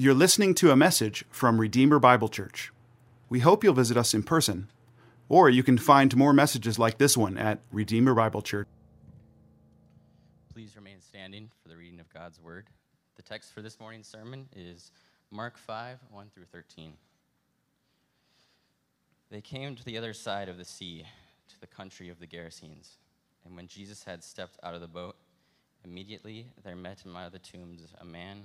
You're 0.00 0.14
listening 0.14 0.54
to 0.54 0.70
a 0.70 0.76
message 0.76 1.24
from 1.28 1.60
Redeemer 1.60 1.98
Bible 1.98 2.28
Church. 2.28 2.72
We 3.28 3.40
hope 3.40 3.64
you'll 3.64 3.74
visit 3.74 3.96
us 3.96 4.14
in 4.14 4.22
person, 4.22 4.70
or 5.28 5.50
you 5.50 5.64
can 5.64 5.76
find 5.76 6.16
more 6.16 6.32
messages 6.32 6.78
like 6.78 6.98
this 6.98 7.16
one 7.16 7.36
at 7.36 7.58
Redeemer 7.72 8.14
Bible 8.14 8.40
Church. 8.40 8.68
Please 10.54 10.76
remain 10.76 11.00
standing 11.00 11.50
for 11.60 11.68
the 11.68 11.76
reading 11.76 11.98
of 11.98 12.08
God's 12.14 12.40
Word. 12.40 12.68
The 13.16 13.24
text 13.24 13.52
for 13.52 13.60
this 13.60 13.80
morning's 13.80 14.06
sermon 14.06 14.48
is 14.54 14.92
Mark 15.32 15.58
5 15.58 15.98
1 16.12 16.30
through 16.32 16.46
13. 16.52 16.92
They 19.32 19.40
came 19.40 19.74
to 19.74 19.84
the 19.84 19.98
other 19.98 20.12
side 20.12 20.48
of 20.48 20.58
the 20.58 20.64
sea, 20.64 21.06
to 21.48 21.60
the 21.60 21.66
country 21.66 22.08
of 22.08 22.20
the 22.20 22.26
Gerasenes. 22.28 22.98
And 23.44 23.56
when 23.56 23.66
Jesus 23.66 24.04
had 24.04 24.22
stepped 24.22 24.60
out 24.62 24.76
of 24.76 24.80
the 24.80 24.86
boat, 24.86 25.16
immediately 25.84 26.46
there 26.62 26.76
met 26.76 27.04
him 27.04 27.16
out 27.16 27.26
of 27.26 27.32
the 27.32 27.40
tombs 27.40 27.84
a 28.00 28.04
man 28.04 28.44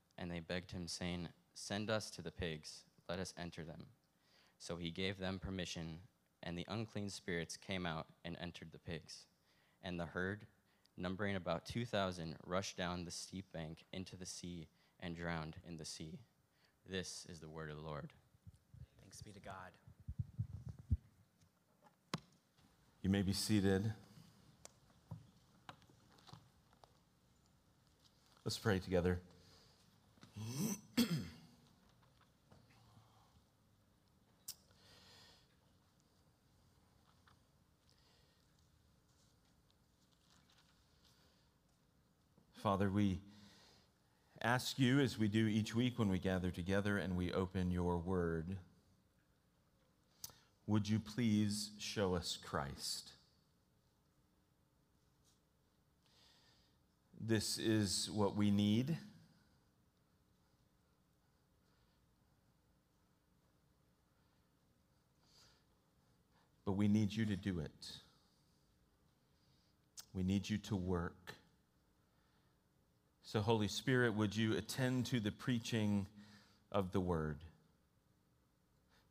and 0.21 0.29
they 0.29 0.39
begged 0.39 0.71
him, 0.71 0.87
saying, 0.87 1.27
Send 1.55 1.89
us 1.89 2.11
to 2.11 2.21
the 2.21 2.31
pigs, 2.31 2.83
let 3.09 3.19
us 3.19 3.33
enter 3.37 3.63
them. 3.63 3.87
So 4.59 4.77
he 4.77 4.91
gave 4.91 5.17
them 5.17 5.39
permission, 5.39 5.97
and 6.43 6.55
the 6.55 6.67
unclean 6.69 7.09
spirits 7.09 7.57
came 7.57 7.87
out 7.87 8.05
and 8.23 8.37
entered 8.39 8.71
the 8.71 8.77
pigs. 8.77 9.25
And 9.83 9.99
the 9.99 10.05
herd, 10.05 10.45
numbering 10.95 11.35
about 11.35 11.65
2,000, 11.65 12.35
rushed 12.45 12.77
down 12.77 13.03
the 13.03 13.11
steep 13.11 13.45
bank 13.51 13.83
into 13.91 14.15
the 14.15 14.27
sea 14.27 14.67
and 14.99 15.15
drowned 15.15 15.55
in 15.67 15.77
the 15.77 15.85
sea. 15.85 16.19
This 16.87 17.25
is 17.27 17.39
the 17.39 17.49
word 17.49 17.71
of 17.71 17.77
the 17.77 17.83
Lord. 17.83 18.13
Thanks 19.01 19.23
be 19.23 19.31
to 19.31 19.39
God. 19.39 19.71
You 23.01 23.09
may 23.09 23.23
be 23.23 23.33
seated. 23.33 23.91
Let's 28.45 28.59
pray 28.59 28.77
together. 28.77 29.19
Father, 42.53 42.89
we 42.89 43.19
ask 44.41 44.79
you, 44.79 44.99
as 44.99 45.17
we 45.17 45.27
do 45.27 45.47
each 45.47 45.75
week 45.75 45.99
when 45.99 46.09
we 46.09 46.19
gather 46.19 46.51
together 46.51 46.97
and 46.97 47.15
we 47.15 47.31
open 47.31 47.71
your 47.71 47.97
word, 47.97 48.57
would 50.67 50.87
you 50.87 50.99
please 50.99 51.71
show 51.79 52.15
us 52.15 52.37
Christ? 52.41 53.11
This 57.19 57.57
is 57.57 58.09
what 58.13 58.35
we 58.35 58.49
need. 58.49 58.97
But 66.71 66.77
we 66.77 66.87
need 66.87 67.13
you 67.13 67.25
to 67.25 67.35
do 67.35 67.59
it. 67.59 67.91
We 70.13 70.23
need 70.23 70.49
you 70.49 70.57
to 70.59 70.75
work. 70.77 71.33
So, 73.23 73.41
Holy 73.41 73.67
Spirit, 73.67 74.15
would 74.15 74.33
you 74.33 74.55
attend 74.55 75.05
to 75.07 75.19
the 75.19 75.33
preaching 75.33 76.07
of 76.71 76.93
the 76.93 77.01
word 77.01 77.39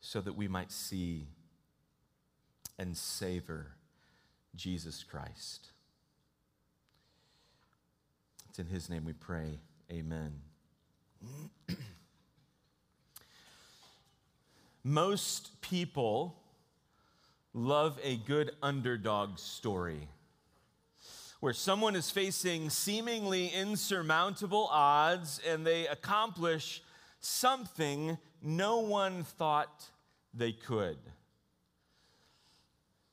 so 0.01 0.23
that 0.23 0.35
we 0.35 0.49
might 0.49 0.73
see 0.73 1.27
and 2.79 2.97
savor 2.97 3.73
Jesus 4.57 5.05
Christ? 5.05 5.73
It's 8.49 8.59
in 8.59 8.69
his 8.69 8.89
name 8.89 9.05
we 9.05 9.13
pray. 9.13 9.59
Amen. 9.93 10.33
Most 14.83 15.61
people 15.61 16.40
love 17.53 17.99
a 18.03 18.17
good 18.17 18.53
underdog 18.63 19.39
story 19.39 20.09
where 21.41 21.53
someone 21.55 21.97
is 21.97 22.11
facing 22.11 22.69
seemingly 22.69 23.49
insurmountable 23.49 24.69
odds 24.71 25.41
and 25.49 25.67
they 25.67 25.87
accomplish 25.87 26.83
something 27.19 28.19
no 28.43 28.79
one 28.79 29.25
thought 29.25 29.85
they 30.35 30.53
could. 30.53 30.99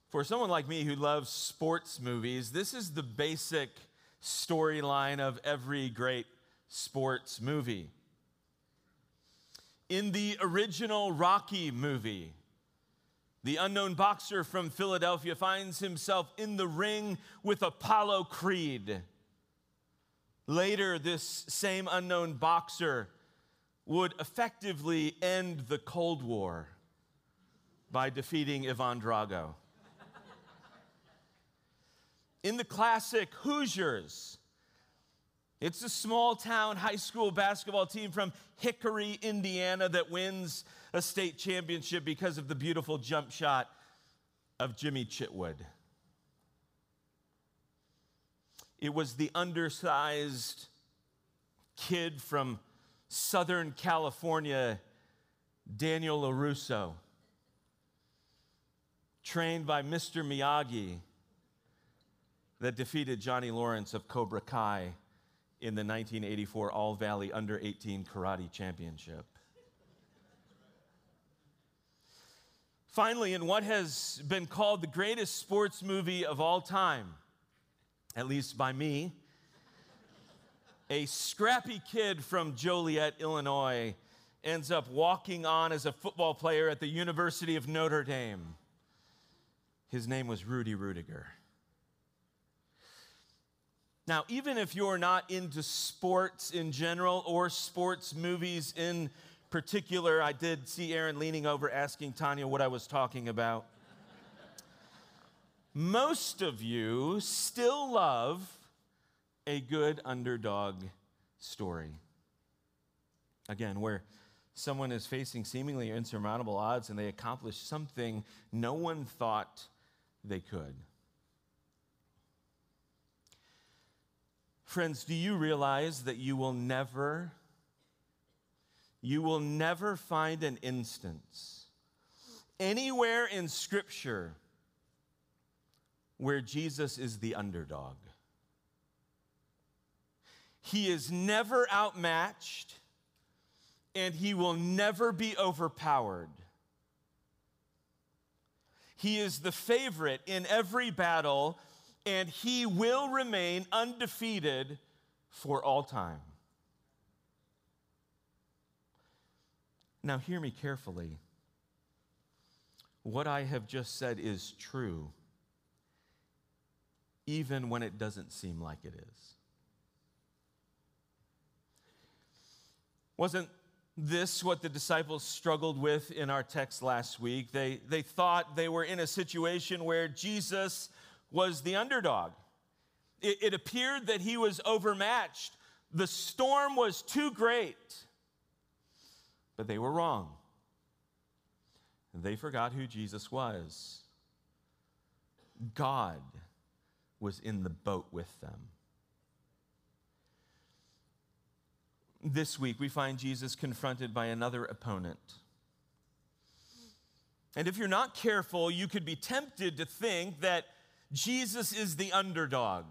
For 0.09 0.24
someone 0.24 0.50
like 0.50 0.68
me 0.68 0.84
who 0.84 0.96
loves 0.96 1.30
sports 1.30 2.02
movies, 2.02 2.52
this 2.52 2.74
is 2.74 2.92
the 2.92 3.04
basic 3.04 3.69
storyline 4.22 5.19
of 5.19 5.40
every 5.44 5.90
great 5.90 6.25
sports 6.68 7.40
movie. 7.42 7.90
In 9.90 10.12
the 10.12 10.38
original 10.42 11.14
Rocky 11.14 11.72
movie, 11.72 12.34
the 13.44 13.58
unknown 13.58 13.94
boxer 13.94 14.44
from 14.44 14.70
Philadelphia 14.70 15.36
finds 15.36 15.80
himself 15.80 16.31
in 16.38 16.58
the 16.58 16.68
ring 16.68 17.18
with 17.44 17.62
Apollo 17.62 18.25
Creed. 18.25 19.02
Later, 20.48 20.98
this 20.98 21.46
same 21.48 21.88
unknown 21.92 22.34
boxer 22.34 23.09
would 23.86 24.14
effectively 24.20 25.16
end 25.22 25.64
the 25.68 25.78
Cold 25.78 26.24
War 26.24 26.68
by 27.92 28.09
defeating 28.09 28.70
Ivan 28.70 29.02
Drago. 29.02 29.54
In 32.44 32.58
the 32.58 32.64
classic 32.64 33.30
Hoosiers, 33.42 34.37
it's 35.59 35.84
a 35.84 35.90
small 35.90 36.35
town 36.35 36.78
high 36.78 36.95
school 36.95 37.31
basketball 37.31 37.85
team 37.85 38.12
from 38.12 38.31
Hickory, 38.57 39.18
Indiana 39.22 39.90
that 39.90 40.12
wins 40.12 40.63
a 40.94 41.01
state 41.01 41.38
championship 41.38 42.06
because 42.06 42.38
of 42.38 42.47
the 42.47 42.56
beautiful 42.56 42.97
jump 42.97 43.31
shot 43.31 43.69
of 44.59 44.75
Jimmy 44.75 45.06
Chitwood. 45.06 45.56
It 48.79 48.94
was 48.94 49.13
the 49.13 49.31
undersized 49.34 50.68
kid 51.75 52.22
from 52.22 52.59
Southern 53.07 53.72
California, 53.72 54.79
Daniel 55.75 56.22
LaRusso, 56.22 56.94
trained 59.24 59.65
by 59.65 59.81
Mr. 59.81 60.24
Miyagi, 60.24 61.00
that 62.60 62.75
defeated 62.75 63.19
Johnny 63.19 63.51
Lawrence 63.51 63.94
of 63.94 64.07
Cobra 64.07 64.42
Kai 64.42 64.94
in 65.59 65.75
the 65.75 65.83
1984 65.83 66.71
All 66.71 66.95
Valley 66.95 67.31
Under 67.31 67.59
18 67.62 68.06
Karate 68.06 68.51
Championship. 68.51 69.25
Finally, 72.88 73.33
in 73.33 73.45
what 73.45 73.63
has 73.63 74.21
been 74.27 74.48
called 74.48 74.81
the 74.81 74.88
greatest 74.88 75.38
sports 75.38 75.83
movie 75.83 76.25
of 76.25 76.42
all 76.42 76.62
time, 76.62 77.13
at 78.15 78.27
least 78.27 78.57
by 78.57 78.74
me, 78.74 79.13
a 80.89 81.06
scrappy 81.06 81.81
kid 81.92 82.24
from 82.24 82.56
Joliet, 82.56 83.13
Illinois, 83.19 83.94
ends 84.44 84.71
up 84.71 84.89
walking 84.89 85.45
on 85.45 85.71
as 85.71 85.86
a 85.86 85.92
football 85.92 86.33
player 86.33 86.69
at 86.69 86.80
the 86.80 86.88
University 86.88 87.56
of 87.56 87.68
Notre 87.68 88.03
Dame. 88.03 88.56
His 89.89 90.07
name 90.07 90.27
was 90.27 90.45
Rudy 90.45 90.74
Ruettiger. 90.74 91.24
Now, 94.07 94.24
even 94.30 94.57
if 94.57 94.74
you're 94.74 94.98
not 94.98 95.30
into 95.30 95.62
sports 95.62 96.51
in 96.51 96.71
general 96.71 97.24
or 97.27 97.50
sports 97.50 98.15
movies 98.15 98.74
in 98.77 99.09
particular, 99.50 100.21
I 100.21 100.31
did 100.31 100.69
see 100.69 100.94
Aaron 100.94 101.19
leaning 101.19 101.45
over 101.45 101.69
asking 101.69 102.13
Tanya 102.13 102.48
what 102.48 102.62
I 102.62 102.68
was 102.68 102.88
talking 102.88 103.27
about. 103.27 103.65
Most 105.74 106.42
of 106.42 106.62
you 106.62 107.19
still 107.19 107.92
love 107.92 108.50
a 109.45 109.59
good 109.59 110.00
underdog 110.06 110.75
story. 111.38 111.92
Again, 113.50 113.81
where 113.81 114.03
someone 114.53 114.94
is 114.94 115.06
facing 115.06 115.44
seemingly 115.44 115.92
insurmountable 115.92 116.56
odds 116.56 116.89
and 116.89 116.98
they 116.98 117.07
accomplish 117.07 117.57
something 117.57 118.24
no 118.53 118.74
one 118.74 119.03
thought 119.03 119.63
they 120.24 120.39
could. 120.39 120.75
Friends, 124.68 125.06
do 125.06 125.16
you 125.16 125.38
realize 125.38 126.04
that 126.04 126.18
you 126.18 126.36
will 126.36 126.52
never, 126.52 127.31
you 129.02 129.22
will 129.22 129.40
never 129.40 129.96
find 129.96 130.44
an 130.44 130.60
instance 130.62 131.68
anywhere 132.60 133.25
in 133.25 133.48
Scripture 133.48 134.34
where 136.18 136.42
Jesus 136.42 136.98
is 136.98 137.19
the 137.19 137.36
underdog? 137.36 137.96
He 140.60 140.92
is 140.92 141.10
never 141.10 141.66
outmatched 141.72 142.74
and 143.96 144.13
he 144.13 144.34
will 144.34 144.54
never 144.54 145.13
be 145.13 145.34
overpowered. 145.38 146.28
He 148.98 149.18
is 149.18 149.40
the 149.40 149.54
favorite 149.54 150.20
in 150.25 150.46
every 150.48 150.92
battle, 150.92 151.58
and 152.07 152.30
he 152.30 152.65
will 152.65 153.09
remain 153.09 153.65
undefeated 153.69 154.80
for 155.30 155.62
all 155.62 155.83
time. 155.83 156.21
Now, 160.01 160.18
hear 160.18 160.39
me 160.39 160.51
carefully. 160.51 161.18
What 163.04 163.27
I 163.27 163.44
have 163.44 163.68
just 163.68 164.00
said 164.00 164.19
is 164.21 164.54
true, 164.57 165.09
even 167.25 167.69
when 167.69 167.83
it 167.83 167.98
doesn't 167.98 168.31
seem 168.31 168.62
like 168.62 168.80
it 168.86 168.94
is. 168.95 169.36
Wasn't 173.18 173.50
this 173.98 174.44
what 174.45 174.62
the 174.62 174.69
disciples 174.69 175.24
struggled 175.24 175.81
with 175.81 176.12
in 176.12 176.30
our 176.30 176.44
text 176.44 176.81
last 176.81 177.19
week? 177.19 177.51
They, 177.51 177.81
they 177.89 178.01
thought 178.01 178.56
they 178.56 178.69
were 178.69 178.86
in 178.86 179.00
a 179.01 179.07
situation 179.07 179.83
where 179.83 180.07
Jesus 180.07 180.89
was 181.31 181.62
the 181.62 181.75
underdog. 181.75 182.31
It, 183.21 183.38
it 183.41 183.53
appeared 183.53 184.07
that 184.07 184.21
he 184.21 184.38
was 184.38 184.62
overmatched. 184.65 185.53
The 185.94 186.07
storm 186.07 186.75
was 186.75 187.01
too 187.01 187.31
great. 187.31 187.95
But 189.56 189.68
they 189.68 189.77
were 189.77 189.91
wrong. 189.91 190.29
They 192.13 192.35
forgot 192.35 192.74
who 192.74 192.88
Jesus 192.88 193.31
was. 193.31 194.00
God 195.74 196.21
was 197.19 197.39
in 197.39 197.63
the 197.63 197.69
boat 197.69 198.07
with 198.12 198.29
them. 198.41 198.69
This 202.24 202.59
week, 202.59 202.79
we 202.79 202.89
find 202.89 203.18
Jesus 203.18 203.56
confronted 203.56 204.13
by 204.13 204.25
another 204.25 204.65
opponent. 204.65 205.19
And 207.56 207.68
if 207.68 207.77
you're 207.77 207.88
not 207.88 208.13
careful, 208.13 208.69
you 208.69 208.88
could 208.88 209.06
be 209.06 209.15
tempted 209.15 209.77
to 209.77 209.85
think 209.85 210.41
that 210.41 210.65
Jesus 211.12 211.71
is 211.71 211.95
the 211.95 212.12
underdog. 212.12 212.86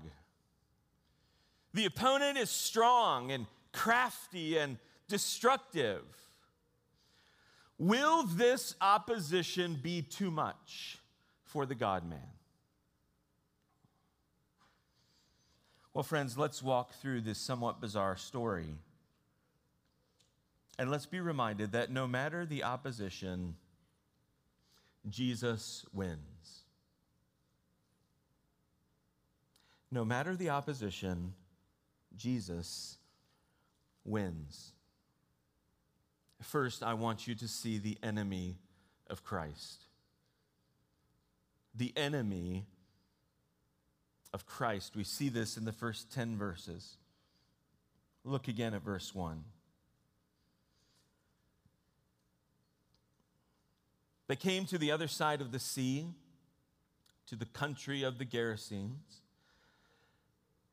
The 1.74 1.84
opponent 1.84 2.38
is 2.38 2.50
strong 2.50 3.30
and 3.30 3.46
crafty 3.72 4.56
and 4.56 4.78
destructive. 5.08 6.02
Will 7.78 8.22
this 8.22 8.74
opposition 8.80 9.78
be 9.82 10.00
too 10.00 10.30
much 10.30 10.98
for 11.44 11.66
the 11.66 11.74
God 11.74 12.08
man? 12.08 12.18
Well, 15.92 16.02
friends, 16.02 16.36
let's 16.36 16.62
walk 16.62 16.92
through 16.94 17.22
this 17.22 17.38
somewhat 17.38 17.80
bizarre 17.80 18.16
story. 18.16 18.74
And 20.78 20.90
let's 20.90 21.06
be 21.06 21.20
reminded 21.20 21.72
that 21.72 21.90
no 21.90 22.06
matter 22.06 22.44
the 22.44 22.64
opposition, 22.64 23.56
Jesus 25.08 25.86
wins. 25.92 26.65
No 29.96 30.04
matter 30.04 30.36
the 30.36 30.50
opposition, 30.50 31.32
Jesus 32.14 32.98
wins. 34.04 34.72
First, 36.42 36.82
I 36.82 36.92
want 36.92 37.26
you 37.26 37.34
to 37.36 37.48
see 37.48 37.78
the 37.78 37.96
enemy 38.02 38.58
of 39.08 39.24
Christ. 39.24 39.84
The 41.74 41.94
enemy 41.96 42.66
of 44.34 44.44
Christ. 44.44 44.96
We 44.96 45.02
see 45.02 45.30
this 45.30 45.56
in 45.56 45.64
the 45.64 45.72
first 45.72 46.12
10 46.12 46.36
verses. 46.36 46.98
Look 48.22 48.48
again 48.48 48.74
at 48.74 48.82
verse 48.82 49.14
1. 49.14 49.44
They 54.26 54.36
came 54.36 54.66
to 54.66 54.76
the 54.76 54.90
other 54.90 55.08
side 55.08 55.40
of 55.40 55.52
the 55.52 55.58
sea, 55.58 56.08
to 57.28 57.34
the 57.34 57.46
country 57.46 58.02
of 58.02 58.18
the 58.18 58.26
Gerasenes. 58.26 59.22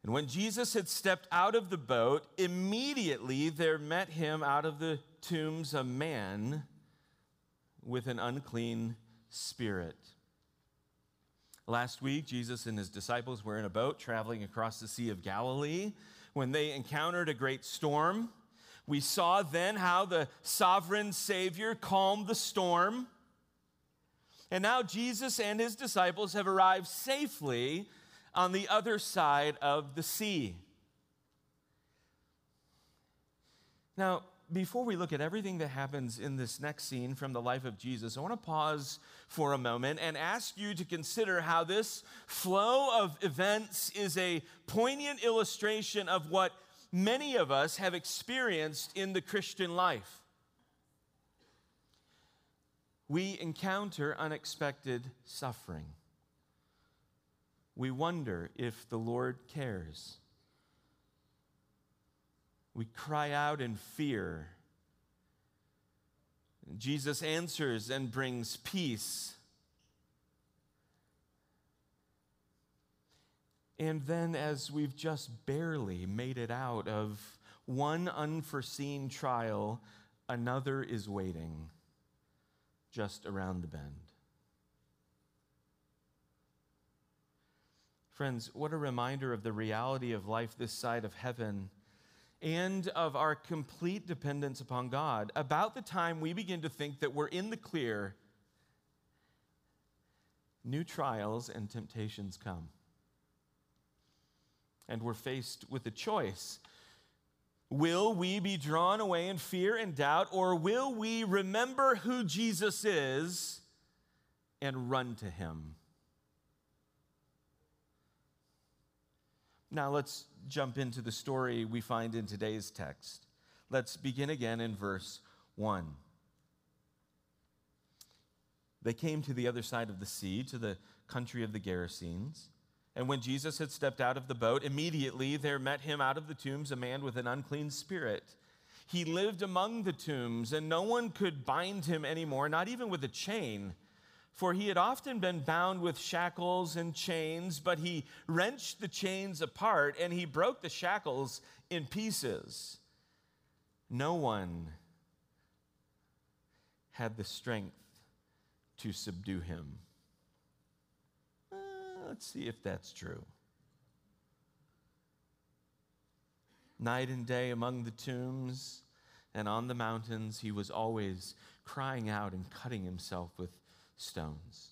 And 0.04 0.12
when 0.12 0.28
Jesus 0.28 0.74
had 0.74 0.90
stepped 0.90 1.28
out 1.32 1.56
of 1.56 1.70
the 1.70 1.78
boat, 1.78 2.26
immediately 2.38 3.50
there 3.50 3.78
met 3.78 4.10
him 4.10 4.44
out 4.44 4.66
of 4.66 4.80
the 4.80 5.00
tombs 5.22 5.74
a 5.74 5.84
man 5.84 6.64
with 7.86 8.08
an 8.08 8.20
unclean 8.20 8.98
spirit. 9.30 9.96
Last 11.68 12.02
week, 12.02 12.26
Jesus 12.26 12.66
and 12.66 12.78
his 12.78 12.90
disciples 12.90 13.46
were 13.46 13.58
in 13.58 13.64
a 13.64 13.70
boat 13.70 13.98
traveling 13.98 14.44
across 14.44 14.82
the 14.82 14.88
Sea 14.88 15.10
of 15.10 15.22
Galilee 15.22 15.94
when 16.34 16.52
they 16.52 16.74
encountered 16.74 17.30
a 17.30 17.34
great 17.34 17.64
storm. 17.64 18.30
We 18.86 19.00
saw 19.00 19.44
then 19.44 19.78
how 19.78 20.06
the 20.06 20.28
sovereign 20.42 21.14
Savior 21.14 21.76
calmed 21.76 22.28
the 22.28 22.36
storm. 22.36 23.08
And 24.52 24.62
now 24.62 24.84
Jesus 24.84 25.40
and 25.40 25.62
his 25.62 25.78
disciples 25.78 26.34
have 26.34 26.48
arrived 26.48 26.88
safely 26.88 27.88
on 28.36 28.52
the 28.52 28.68
other 28.68 29.00
side 29.00 29.58
of 29.62 29.96
the 29.96 30.04
sea. 30.04 30.56
Now, 33.98 34.24
before 34.52 34.86
we 34.86 34.96
look 34.96 35.14
at 35.14 35.22
everything 35.22 35.60
that 35.60 35.70
happens 35.70 36.20
in 36.20 36.36
this 36.36 36.60
next 36.60 36.86
scene 36.86 37.16
from 37.16 37.34
the 37.34 37.42
life 37.42 37.66
of 37.66 37.78
Jesus, 37.78 38.18
I 38.18 38.22
want 38.22 38.34
to 38.34 38.46
pause 38.46 39.00
for 39.28 39.54
a 39.54 39.58
moment 39.58 40.00
and 40.02 40.18
ask 40.18 40.58
you 40.58 40.74
to 40.76 40.86
consider 40.86 41.42
how 41.42 41.64
this 41.64 42.04
flow 42.28 43.02
of 43.02 43.18
events 43.22 43.92
is 43.96 44.18
a 44.18 44.42
poignant 44.68 45.24
illustration 45.24 46.10
of 46.10 46.30
what 46.30 46.52
many 46.92 47.36
of 47.36 47.52
us 47.52 47.78
have 47.78 47.94
experienced 47.94 48.96
in 48.96 49.14
the 49.14 49.22
Christian 49.22 49.76
life 49.76 50.24
we 53.14 53.38
encounter 53.40 54.16
unexpected 54.18 55.12
suffering. 55.26 55.86
We 57.76 57.92
wonder 57.92 58.52
if 58.56 58.88
the 58.90 58.98
Lord 58.98 59.38
cares. 59.48 60.18
We 62.74 62.86
cry 62.86 63.32
out 63.32 63.62
in 63.62 63.76
fear. 63.76 64.48
Jesus 66.78 67.22
answers 67.22 67.90
and 67.90 68.12
brings 68.12 68.58
peace. 68.58 69.34
And 73.80 74.04
then, 74.04 74.36
as 74.36 74.72
we've 74.72 74.96
just 74.96 75.46
barely 75.46 76.06
made 76.06 76.38
it 76.38 76.52
out 76.52 76.88
of 76.88 77.20
one 77.66 78.08
unforeseen 78.08 79.10
trial, 79.10 79.82
another 80.30 80.84
is 80.84 81.10
waiting 81.10 81.70
just 82.92 83.26
around 83.26 83.62
the 83.62 83.68
bend. 83.68 84.13
Friends, 88.14 88.52
what 88.54 88.74
a 88.74 88.78
reminder 88.78 89.34
of 89.34 89.42
the 89.42 89.52
reality 89.52 90.12
of 90.12 90.28
life 90.28 90.56
this 90.56 90.72
side 90.72 91.04
of 91.04 91.16
heaven 91.16 91.70
and 92.44 92.88
of 92.90 93.16
our 93.16 93.34
complete 93.34 94.06
dependence 94.06 94.62
upon 94.62 94.90
God. 94.90 95.32
About 95.36 95.74
the 95.74 95.82
time 95.82 96.22
we 96.22 96.32
begin 96.32 96.62
to 96.62 96.70
think 96.70 97.00
that 97.00 97.16
we're 97.16 97.28
in 97.28 97.50
the 97.50 97.58
clear, 97.58 98.16
new 100.64 100.84
trials 100.84 101.50
and 101.50 101.68
temptations 101.68 102.38
come. 102.38 102.70
And 104.88 105.02
we're 105.02 105.16
faced 105.16 105.66
with 105.70 105.86
a 105.88 105.92
choice 105.92 106.60
Will 107.72 108.14
we 108.14 108.40
be 108.40 108.58
drawn 108.58 109.00
away 109.00 109.30
in 109.30 109.40
fear 109.40 109.76
and 109.76 109.96
doubt, 109.96 110.28
or 110.32 110.54
will 110.54 110.94
we 110.94 111.24
remember 111.24 111.96
who 111.96 112.24
Jesus 112.24 112.86
is 112.86 113.62
and 114.62 114.92
run 114.92 115.16
to 115.16 115.26
him? 115.26 115.74
Now 119.74 119.90
let's 119.90 120.26
jump 120.48 120.78
into 120.78 121.02
the 121.02 121.12
story 121.12 121.66
we 121.66 121.82
find 121.82 122.14
in 122.14 122.28
today's 122.28 122.70
text. 122.70 123.26
Let's 123.72 123.98
begin 123.98 124.30
again 124.30 124.62
in 124.62 124.76
verse 124.76 125.20
1. 125.56 125.84
They 128.84 128.94
came 128.94 129.24
to 129.24 129.34
the 129.34 129.48
other 129.48 129.64
side 129.64 129.90
of 129.90 130.00
the 130.00 130.06
sea, 130.06 130.44
to 130.44 130.60
the 130.60 130.78
country 131.08 131.44
of 131.44 131.54
the 131.54 131.60
Gerasenes. 131.60 132.50
And 132.96 133.08
when 133.08 133.22
Jesus 133.22 133.58
had 133.58 133.72
stepped 133.72 134.00
out 134.00 134.16
of 134.16 134.28
the 134.28 134.36
boat, 134.36 134.64
immediately 134.64 135.38
there 135.38 135.58
met 135.58 135.82
him 135.82 136.00
out 136.00 136.20
of 136.20 136.28
the 136.28 136.36
tombs 136.36 136.72
a 136.72 136.76
man 136.76 137.04
with 137.04 137.18
an 137.18 137.26
unclean 137.26 137.72
spirit. 137.72 138.36
He 138.86 139.06
lived 139.06 139.42
among 139.42 139.84
the 139.84 139.94
tombs, 139.94 140.54
and 140.54 140.70
no 140.70 140.84
one 140.84 141.10
could 141.10 141.46
bind 141.46 141.86
him 141.86 142.06
anymore, 142.06 142.48
not 142.48 142.68
even 142.68 142.90
with 142.90 143.04
a 143.04 143.08
chain. 143.08 143.74
For 144.34 144.54
he 144.54 144.68
had 144.68 144.78
often 144.78 145.20
been 145.20 145.40
bound 145.40 145.82
with 145.82 145.98
shackles 145.98 146.76
and 146.76 146.96
chains, 146.96 147.60
but 147.60 147.80
he 147.80 148.06
wrenched 148.28 148.82
the 148.82 148.88
chains 148.88 149.42
apart 149.42 149.96
and 150.00 150.12
he 150.12 150.26
broke 150.26 150.62
the 150.62 150.70
shackles 150.70 151.40
in 151.70 151.86
pieces. 151.86 152.78
No 153.90 154.16
one 154.16 154.70
had 156.92 157.16
the 157.16 157.24
strength 157.24 157.76
to 158.78 158.92
subdue 158.92 159.40
him. 159.40 159.78
Uh, 161.52 161.58
let's 162.08 162.26
see 162.26 162.48
if 162.48 162.62
that's 162.64 162.92
true. 162.92 163.24
Night 166.80 167.10
and 167.10 167.26
day 167.26 167.52
among 167.52 167.84
the 167.84 167.92
tombs 167.92 168.82
and 169.36 169.48
on 169.48 169.68
the 169.68 169.74
mountains, 169.74 170.40
he 170.40 170.52
was 170.52 170.70
always 170.70 171.36
crying 171.66 172.10
out 172.10 172.34
and 172.34 172.50
cutting 172.50 172.84
himself 172.84 173.32
with 173.38 173.52
stones. 174.04 174.70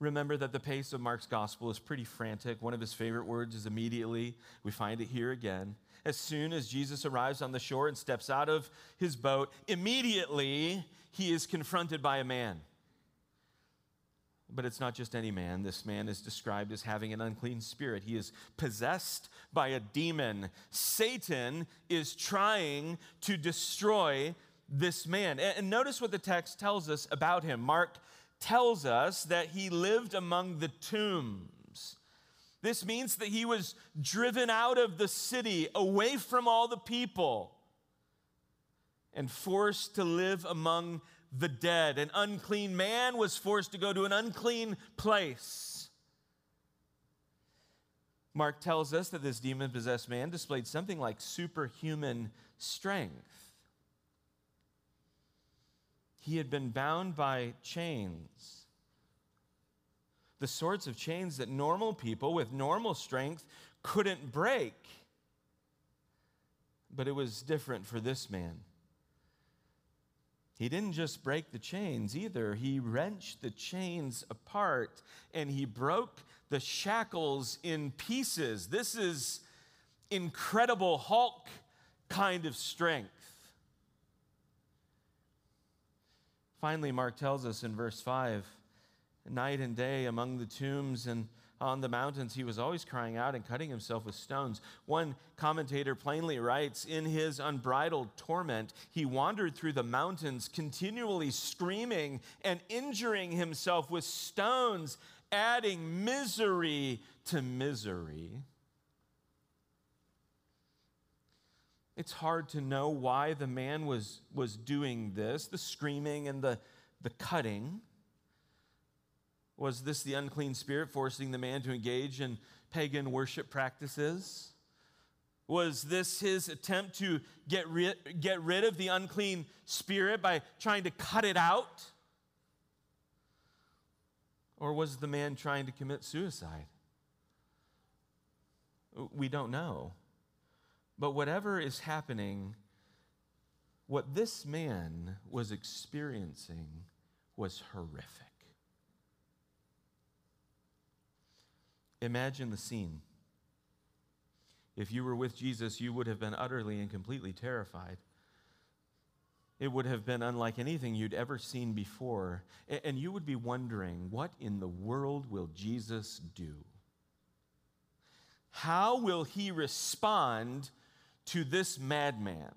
Remember 0.00 0.36
that 0.36 0.52
the 0.52 0.60
pace 0.60 0.92
of 0.92 1.00
Mark's 1.00 1.26
gospel 1.26 1.70
is 1.70 1.78
pretty 1.78 2.04
frantic. 2.04 2.60
One 2.60 2.74
of 2.74 2.80
his 2.80 2.92
favorite 2.92 3.26
words 3.26 3.54
is 3.54 3.64
immediately. 3.66 4.34
We 4.62 4.70
find 4.70 5.00
it 5.00 5.08
here 5.08 5.30
again. 5.30 5.76
As 6.04 6.16
soon 6.16 6.52
as 6.52 6.68
Jesus 6.68 7.06
arrives 7.06 7.40
on 7.40 7.52
the 7.52 7.58
shore 7.58 7.88
and 7.88 7.96
steps 7.96 8.28
out 8.28 8.48
of 8.48 8.68
his 8.98 9.16
boat, 9.16 9.50
immediately 9.66 10.84
he 11.12 11.32
is 11.32 11.46
confronted 11.46 12.02
by 12.02 12.18
a 12.18 12.24
man. 12.24 12.60
But 14.54 14.66
it's 14.66 14.80
not 14.80 14.94
just 14.94 15.14
any 15.14 15.30
man. 15.30 15.62
This 15.62 15.86
man 15.86 16.08
is 16.08 16.20
described 16.20 16.70
as 16.72 16.82
having 16.82 17.12
an 17.12 17.20
unclean 17.20 17.60
spirit. 17.60 18.02
He 18.04 18.16
is 18.16 18.30
possessed 18.56 19.30
by 19.52 19.68
a 19.68 19.80
demon. 19.80 20.50
Satan 20.70 21.66
is 21.88 22.14
trying 22.14 22.98
to 23.22 23.36
destroy 23.38 24.34
this 24.68 25.06
man. 25.06 25.38
And 25.38 25.70
notice 25.70 26.00
what 26.00 26.10
the 26.10 26.18
text 26.18 26.58
tells 26.58 26.88
us 26.88 27.06
about 27.10 27.44
him. 27.44 27.60
Mark 27.60 27.96
tells 28.40 28.84
us 28.84 29.24
that 29.24 29.48
he 29.48 29.70
lived 29.70 30.14
among 30.14 30.58
the 30.58 30.68
tombs. 30.68 31.96
This 32.62 32.84
means 32.84 33.16
that 33.16 33.28
he 33.28 33.44
was 33.44 33.74
driven 34.00 34.48
out 34.48 34.78
of 34.78 34.96
the 34.96 35.08
city, 35.08 35.68
away 35.74 36.16
from 36.16 36.48
all 36.48 36.66
the 36.66 36.78
people, 36.78 37.52
and 39.12 39.30
forced 39.30 39.96
to 39.96 40.04
live 40.04 40.46
among 40.46 41.02
the 41.36 41.48
dead. 41.48 41.98
An 41.98 42.10
unclean 42.14 42.76
man 42.76 43.16
was 43.16 43.36
forced 43.36 43.72
to 43.72 43.78
go 43.78 43.92
to 43.92 44.04
an 44.04 44.12
unclean 44.12 44.76
place. 44.96 45.88
Mark 48.32 48.60
tells 48.60 48.92
us 48.92 49.10
that 49.10 49.22
this 49.22 49.38
demon 49.38 49.70
possessed 49.70 50.08
man 50.08 50.30
displayed 50.30 50.66
something 50.66 50.98
like 50.98 51.20
superhuman 51.20 52.30
strength. 52.56 53.43
He 56.24 56.38
had 56.38 56.48
been 56.48 56.70
bound 56.70 57.14
by 57.14 57.52
chains. 57.62 58.64
The 60.40 60.46
sorts 60.46 60.86
of 60.86 60.96
chains 60.96 61.36
that 61.36 61.50
normal 61.50 61.92
people 61.92 62.32
with 62.32 62.50
normal 62.50 62.94
strength 62.94 63.44
couldn't 63.82 64.32
break. 64.32 64.72
But 66.90 67.08
it 67.08 67.14
was 67.14 67.42
different 67.42 67.84
for 67.84 68.00
this 68.00 68.30
man. 68.30 68.60
He 70.58 70.70
didn't 70.70 70.92
just 70.92 71.22
break 71.22 71.50
the 71.50 71.58
chains 71.58 72.16
either, 72.16 72.54
he 72.54 72.80
wrenched 72.80 73.42
the 73.42 73.50
chains 73.50 74.24
apart 74.30 75.02
and 75.34 75.50
he 75.50 75.66
broke 75.66 76.22
the 76.48 76.60
shackles 76.60 77.58
in 77.62 77.90
pieces. 77.98 78.68
This 78.68 78.94
is 78.94 79.40
incredible 80.10 80.96
Hulk 80.96 81.48
kind 82.08 82.46
of 82.46 82.56
strength. 82.56 83.10
Finally, 86.64 86.92
Mark 86.92 87.14
tells 87.14 87.44
us 87.44 87.62
in 87.62 87.76
verse 87.76 88.00
5 88.00 88.42
night 89.28 89.60
and 89.60 89.76
day 89.76 90.06
among 90.06 90.38
the 90.38 90.46
tombs 90.46 91.06
and 91.06 91.28
on 91.60 91.82
the 91.82 91.90
mountains, 91.90 92.34
he 92.34 92.42
was 92.42 92.58
always 92.58 92.86
crying 92.86 93.18
out 93.18 93.34
and 93.34 93.46
cutting 93.46 93.68
himself 93.68 94.06
with 94.06 94.14
stones. 94.14 94.62
One 94.86 95.14
commentator 95.36 95.94
plainly 95.94 96.38
writes 96.38 96.86
In 96.86 97.04
his 97.04 97.38
unbridled 97.38 98.16
torment, 98.16 98.72
he 98.90 99.04
wandered 99.04 99.54
through 99.54 99.74
the 99.74 99.82
mountains, 99.82 100.48
continually 100.48 101.30
screaming 101.30 102.22
and 102.40 102.60
injuring 102.70 103.32
himself 103.32 103.90
with 103.90 104.04
stones, 104.04 104.96
adding 105.30 106.02
misery 106.02 107.02
to 107.26 107.42
misery. 107.42 108.30
It's 111.96 112.12
hard 112.12 112.48
to 112.50 112.60
know 112.60 112.88
why 112.88 113.34
the 113.34 113.46
man 113.46 113.86
was, 113.86 114.20
was 114.34 114.56
doing 114.56 115.12
this 115.14 115.46
the 115.46 115.58
screaming 115.58 116.26
and 116.28 116.42
the, 116.42 116.58
the 117.02 117.10
cutting. 117.10 117.80
Was 119.56 119.82
this 119.82 120.02
the 120.02 120.14
unclean 120.14 120.54
spirit 120.54 120.90
forcing 120.90 121.30
the 121.30 121.38
man 121.38 121.62
to 121.62 121.72
engage 121.72 122.20
in 122.20 122.38
pagan 122.70 123.12
worship 123.12 123.48
practices? 123.48 124.50
Was 125.46 125.82
this 125.82 126.18
his 126.20 126.48
attempt 126.48 126.98
to 126.98 127.20
get 127.48 127.68
rid, 127.68 128.20
get 128.20 128.42
rid 128.42 128.64
of 128.64 128.76
the 128.76 128.88
unclean 128.88 129.46
spirit 129.64 130.20
by 130.20 130.40
trying 130.58 130.84
to 130.84 130.90
cut 130.90 131.24
it 131.24 131.36
out? 131.36 131.84
Or 134.56 134.72
was 134.72 134.96
the 134.96 135.06
man 135.06 135.36
trying 135.36 135.66
to 135.66 135.72
commit 135.72 136.02
suicide? 136.02 136.66
We 139.12 139.28
don't 139.28 139.50
know. 139.50 139.92
But 140.98 141.12
whatever 141.12 141.58
is 141.58 141.80
happening, 141.80 142.54
what 143.86 144.14
this 144.14 144.46
man 144.46 145.16
was 145.30 145.52
experiencing 145.52 146.68
was 147.36 147.62
horrific. 147.72 148.06
Imagine 152.00 152.50
the 152.50 152.56
scene. 152.56 153.00
If 154.76 154.92
you 154.92 155.04
were 155.04 155.16
with 155.16 155.36
Jesus, 155.36 155.80
you 155.80 155.92
would 155.92 156.06
have 156.06 156.20
been 156.20 156.34
utterly 156.34 156.80
and 156.80 156.90
completely 156.90 157.32
terrified. 157.32 157.98
It 159.60 159.68
would 159.68 159.86
have 159.86 160.04
been 160.04 160.22
unlike 160.22 160.58
anything 160.58 160.94
you'd 160.94 161.14
ever 161.14 161.38
seen 161.38 161.72
before. 161.72 162.42
And 162.84 162.98
you 162.98 163.12
would 163.12 163.24
be 163.24 163.36
wondering, 163.36 164.08
what 164.10 164.32
in 164.40 164.60
the 164.60 164.68
world 164.68 165.30
will 165.30 165.48
Jesus 165.54 166.20
do? 166.34 166.54
How 168.50 168.98
will 168.98 169.24
he 169.24 169.50
respond 169.50 170.70
to 171.26 171.44
this 171.44 171.78
madman? 171.78 172.52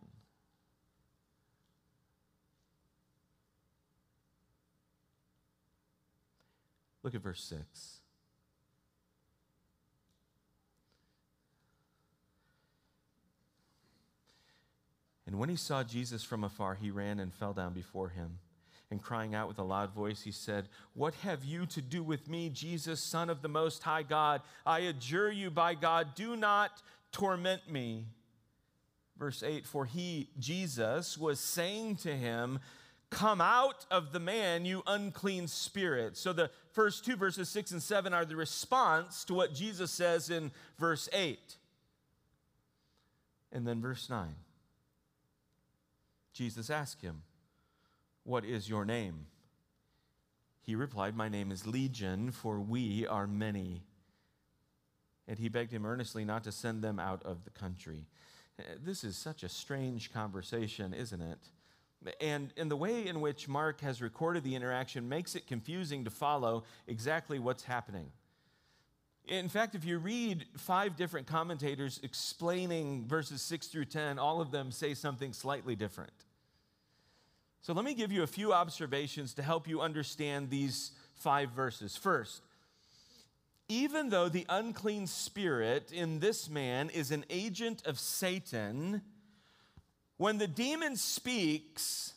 Look 7.04 7.16
at 7.16 7.22
verse 7.22 7.44
6. 7.44 8.02
And 15.26 15.38
when 15.38 15.50
he 15.50 15.56
saw 15.56 15.84
Jesus 15.84 16.24
from 16.24 16.44
afar, 16.44 16.76
he 16.76 16.90
ran 16.90 17.20
and 17.20 17.34
fell 17.34 17.54
down 17.54 17.74
before 17.74 18.10
him. 18.10 18.40
And 18.90 19.02
crying 19.02 19.36
out 19.36 19.50
with 19.50 19.60
a 19.60 19.64
loud 19.64 19.94
voice, 19.94 20.22
he 20.22 20.32
said, 20.32 20.70
What 20.94 21.14
have 21.16 21.44
you 21.44 21.66
to 21.68 21.82
do 21.82 22.02
with 22.02 22.30
me, 22.30 22.50
Jesus, 22.50 23.02
Son 23.02 23.30
of 23.30 23.42
the 23.42 23.50
Most 23.50 23.84
High 23.84 24.04
God? 24.04 24.42
I 24.66 24.80
adjure 24.80 25.30
you 25.30 25.50
by 25.50 25.76
God, 25.76 26.16
do 26.16 26.38
not 26.38 26.82
torment 27.12 27.70
me. 27.70 28.06
Verse 29.18 29.44
8 29.44 29.66
For 29.66 29.86
he, 29.86 30.30
Jesus, 30.40 31.18
was 31.18 31.40
saying 31.40 31.98
to 31.98 32.16
him, 32.16 32.60
Come 33.10 33.40
out 33.40 33.86
of 33.90 34.12
the 34.12 34.20
man, 34.20 34.66
you 34.66 34.84
unclean 34.86 35.48
spirit. 35.48 36.18
So 36.18 36.34
the 36.34 36.52
first 36.74 37.06
two 37.06 37.16
verses, 37.16 37.48
6 37.50 37.72
and 37.72 37.82
7, 37.82 38.14
are 38.14 38.26
the 38.26 38.36
response 38.36 39.24
to 39.26 39.34
what 39.34 39.54
Jesus 39.54 39.92
says 39.92 40.30
in 40.30 40.52
verse 40.78 41.08
8. 41.14 41.40
And 43.52 43.66
then 43.66 43.82
verse 43.82 44.10
9. 44.10 44.36
Jesus 46.34 46.70
asked 46.70 47.02
him, 47.02 47.24
What 48.24 48.44
is 48.44 48.70
your 48.70 48.84
name? 48.84 49.28
He 50.62 50.76
replied, 50.76 51.16
My 51.16 51.30
name 51.30 51.50
is 51.50 51.66
Legion, 51.66 52.32
for 52.32 52.60
we 52.60 53.08
are 53.08 53.26
many. 53.26 53.84
And 55.30 55.40
he 55.40 55.48
begged 55.48 55.72
him 55.72 55.86
earnestly 55.86 56.26
not 56.26 56.44
to 56.44 56.52
send 56.52 56.84
them 56.84 57.00
out 57.00 57.24
of 57.24 57.46
the 57.46 57.50
country. 57.52 58.06
This 58.84 59.04
is 59.04 59.16
such 59.16 59.44
a 59.44 59.50
strange 59.50 60.12
conversation, 60.12 60.94
isn't 60.94 61.22
it? 61.22 61.40
And, 62.22 62.54
and 62.58 62.70
the 62.70 62.76
way 62.76 63.08
in 63.08 63.22
which 63.22 63.48
Mark 63.48 63.82
has 63.82 64.02
recorded 64.02 64.44
the 64.44 64.56
interaction 64.56 65.10
makes 65.10 65.36
it 65.36 65.48
confusing 65.48 66.04
to 66.06 66.10
follow 66.10 66.64
exactly 66.88 67.40
what's 67.40 67.64
happening. 67.64 68.12
In 69.26 69.50
fact, 69.50 69.76
if 69.76 69.84
you 69.84 69.98
read 69.98 70.46
five 70.56 70.96
different 70.96 71.28
commentators 71.28 72.00
explaining 72.02 73.06
verses 73.08 73.42
6 73.42 73.68
through 73.68 73.86
10, 73.86 74.20
all 74.20 74.40
of 74.40 74.52
them 74.52 74.72
say 74.72 74.94
something 74.94 75.34
slightly 75.34 75.76
different. 75.76 76.14
So 77.62 77.74
let 77.74 77.84
me 77.84 77.94
give 77.94 78.12
you 78.12 78.24
a 78.24 78.28
few 78.28 78.54
observations 78.54 79.34
to 79.34 79.44
help 79.44 79.68
you 79.68 79.82
understand 79.82 80.50
these 80.50 80.92
five 81.16 81.52
verses. 81.52 81.98
First, 81.98 82.42
even 83.70 84.10
though 84.10 84.30
the 84.30 84.46
unclean 84.48 85.08
spirit 85.08 85.92
in 85.92 86.20
this 86.20 86.50
man 86.50 86.90
is 86.90 87.12
an 87.12 87.26
agent 87.30 87.86
of 87.86 88.00
Satan, 88.00 89.02
when 90.18 90.38
the 90.38 90.48
demon 90.48 90.96
speaks, 90.96 92.14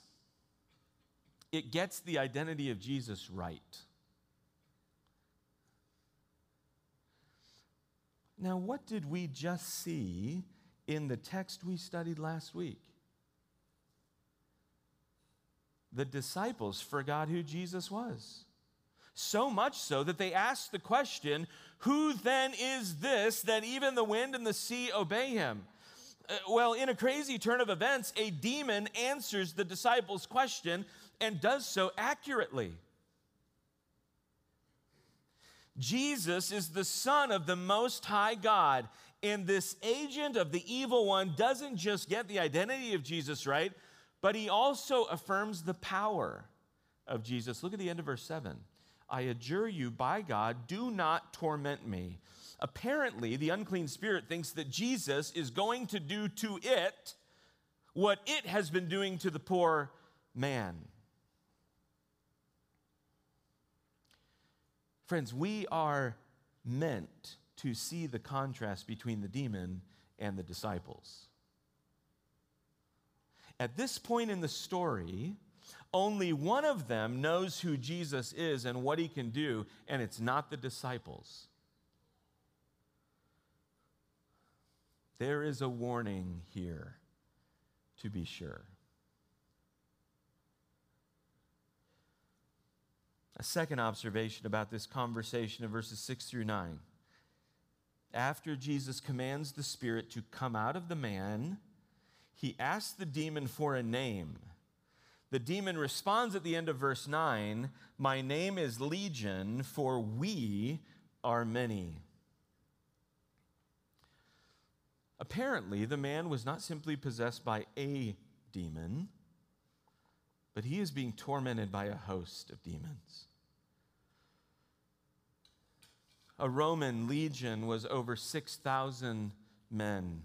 it 1.50 1.72
gets 1.72 2.00
the 2.00 2.18
identity 2.18 2.70
of 2.70 2.78
Jesus 2.78 3.28
right. 3.30 3.78
Now, 8.38 8.56
what 8.56 8.86
did 8.86 9.10
we 9.10 9.26
just 9.26 9.68
see 9.82 10.44
in 10.86 11.08
the 11.08 11.16
text 11.16 11.62
we 11.64 11.76
studied 11.76 12.18
last 12.18 12.54
week? 12.54 12.80
The 15.92 16.04
disciples 16.04 16.80
forgot 16.80 17.28
who 17.28 17.42
Jesus 17.42 17.90
was. 17.90 18.44
So 19.20 19.50
much 19.50 19.78
so 19.78 20.02
that 20.04 20.16
they 20.16 20.32
asked 20.32 20.72
the 20.72 20.78
question, 20.78 21.46
Who 21.80 22.14
then 22.14 22.52
is 22.58 22.96
this 22.96 23.42
that 23.42 23.64
even 23.64 23.94
the 23.94 24.02
wind 24.02 24.34
and 24.34 24.46
the 24.46 24.54
sea 24.54 24.90
obey 24.92 25.28
him? 25.28 25.66
Uh, 26.28 26.36
well, 26.48 26.72
in 26.72 26.88
a 26.88 26.94
crazy 26.94 27.38
turn 27.38 27.60
of 27.60 27.68
events, 27.68 28.14
a 28.16 28.30
demon 28.30 28.88
answers 28.98 29.52
the 29.52 29.64
disciples' 29.64 30.24
question 30.24 30.86
and 31.20 31.38
does 31.38 31.66
so 31.66 31.92
accurately. 31.98 32.72
Jesus 35.78 36.50
is 36.50 36.70
the 36.70 36.84
Son 36.84 37.30
of 37.30 37.44
the 37.44 37.56
Most 37.56 38.06
High 38.06 38.34
God, 38.34 38.88
and 39.22 39.46
this 39.46 39.76
agent 39.82 40.36
of 40.36 40.50
the 40.50 40.64
evil 40.66 41.04
one 41.04 41.34
doesn't 41.36 41.76
just 41.76 42.08
get 42.08 42.26
the 42.26 42.38
identity 42.38 42.94
of 42.94 43.02
Jesus 43.02 43.46
right, 43.46 43.72
but 44.22 44.34
he 44.34 44.48
also 44.48 45.04
affirms 45.04 45.62
the 45.62 45.74
power 45.74 46.46
of 47.06 47.22
Jesus. 47.22 47.62
Look 47.62 47.74
at 47.74 47.78
the 47.78 47.90
end 47.90 47.98
of 47.98 48.06
verse 48.06 48.22
7. 48.22 48.56
I 49.10 49.22
adjure 49.22 49.68
you 49.68 49.90
by 49.90 50.22
God, 50.22 50.66
do 50.66 50.90
not 50.90 51.32
torment 51.32 51.86
me. 51.86 52.18
Apparently, 52.60 53.36
the 53.36 53.48
unclean 53.48 53.88
spirit 53.88 54.24
thinks 54.28 54.52
that 54.52 54.70
Jesus 54.70 55.32
is 55.32 55.50
going 55.50 55.86
to 55.88 56.00
do 56.00 56.28
to 56.28 56.58
it 56.62 57.14
what 57.94 58.20
it 58.26 58.46
has 58.46 58.70
been 58.70 58.88
doing 58.88 59.18
to 59.18 59.30
the 59.30 59.40
poor 59.40 59.90
man. 60.34 60.76
Friends, 65.06 65.34
we 65.34 65.66
are 65.72 66.16
meant 66.64 67.36
to 67.56 67.74
see 67.74 68.06
the 68.06 68.18
contrast 68.18 68.86
between 68.86 69.22
the 69.22 69.28
demon 69.28 69.80
and 70.18 70.38
the 70.38 70.42
disciples. 70.42 71.26
At 73.58 73.76
this 73.76 73.98
point 73.98 74.30
in 74.30 74.40
the 74.40 74.48
story, 74.48 75.36
only 75.92 76.32
one 76.32 76.64
of 76.64 76.88
them 76.88 77.20
knows 77.20 77.60
who 77.60 77.76
Jesus 77.76 78.32
is 78.32 78.64
and 78.64 78.82
what 78.82 78.98
he 78.98 79.08
can 79.08 79.30
do, 79.30 79.66
and 79.88 80.00
it's 80.00 80.20
not 80.20 80.50
the 80.50 80.56
disciples. 80.56 81.46
There 85.18 85.42
is 85.42 85.60
a 85.60 85.68
warning 85.68 86.42
here, 86.54 86.96
to 88.00 88.08
be 88.08 88.24
sure. 88.24 88.62
A 93.36 93.42
second 93.42 93.80
observation 93.80 94.46
about 94.46 94.70
this 94.70 94.86
conversation 94.86 95.64
in 95.64 95.70
verses 95.70 95.98
6 95.98 96.26
through 96.26 96.44
9. 96.44 96.78
After 98.12 98.56
Jesus 98.56 99.00
commands 99.00 99.52
the 99.52 99.62
spirit 99.62 100.10
to 100.10 100.22
come 100.30 100.54
out 100.54 100.76
of 100.76 100.88
the 100.88 100.96
man, 100.96 101.58
he 102.34 102.56
asks 102.58 102.92
the 102.92 103.06
demon 103.06 103.46
for 103.46 103.74
a 103.74 103.82
name. 103.82 104.38
The 105.30 105.38
demon 105.38 105.78
responds 105.78 106.34
at 106.34 106.42
the 106.42 106.56
end 106.56 106.68
of 106.68 106.76
verse 106.76 107.06
9 107.06 107.70
My 107.98 108.20
name 108.20 108.58
is 108.58 108.80
Legion, 108.80 109.62
for 109.62 110.00
we 110.00 110.80
are 111.22 111.44
many. 111.44 112.02
Apparently, 115.20 115.84
the 115.84 115.96
man 115.96 116.28
was 116.28 116.44
not 116.44 116.62
simply 116.62 116.96
possessed 116.96 117.44
by 117.44 117.66
a 117.78 118.16
demon, 118.52 119.08
but 120.54 120.64
he 120.64 120.80
is 120.80 120.90
being 120.90 121.12
tormented 121.12 121.70
by 121.70 121.84
a 121.84 121.94
host 121.94 122.50
of 122.50 122.62
demons. 122.62 123.26
A 126.38 126.48
Roman 126.48 127.06
legion 127.06 127.66
was 127.66 127.84
over 127.86 128.16
6,000 128.16 129.32
men. 129.70 130.22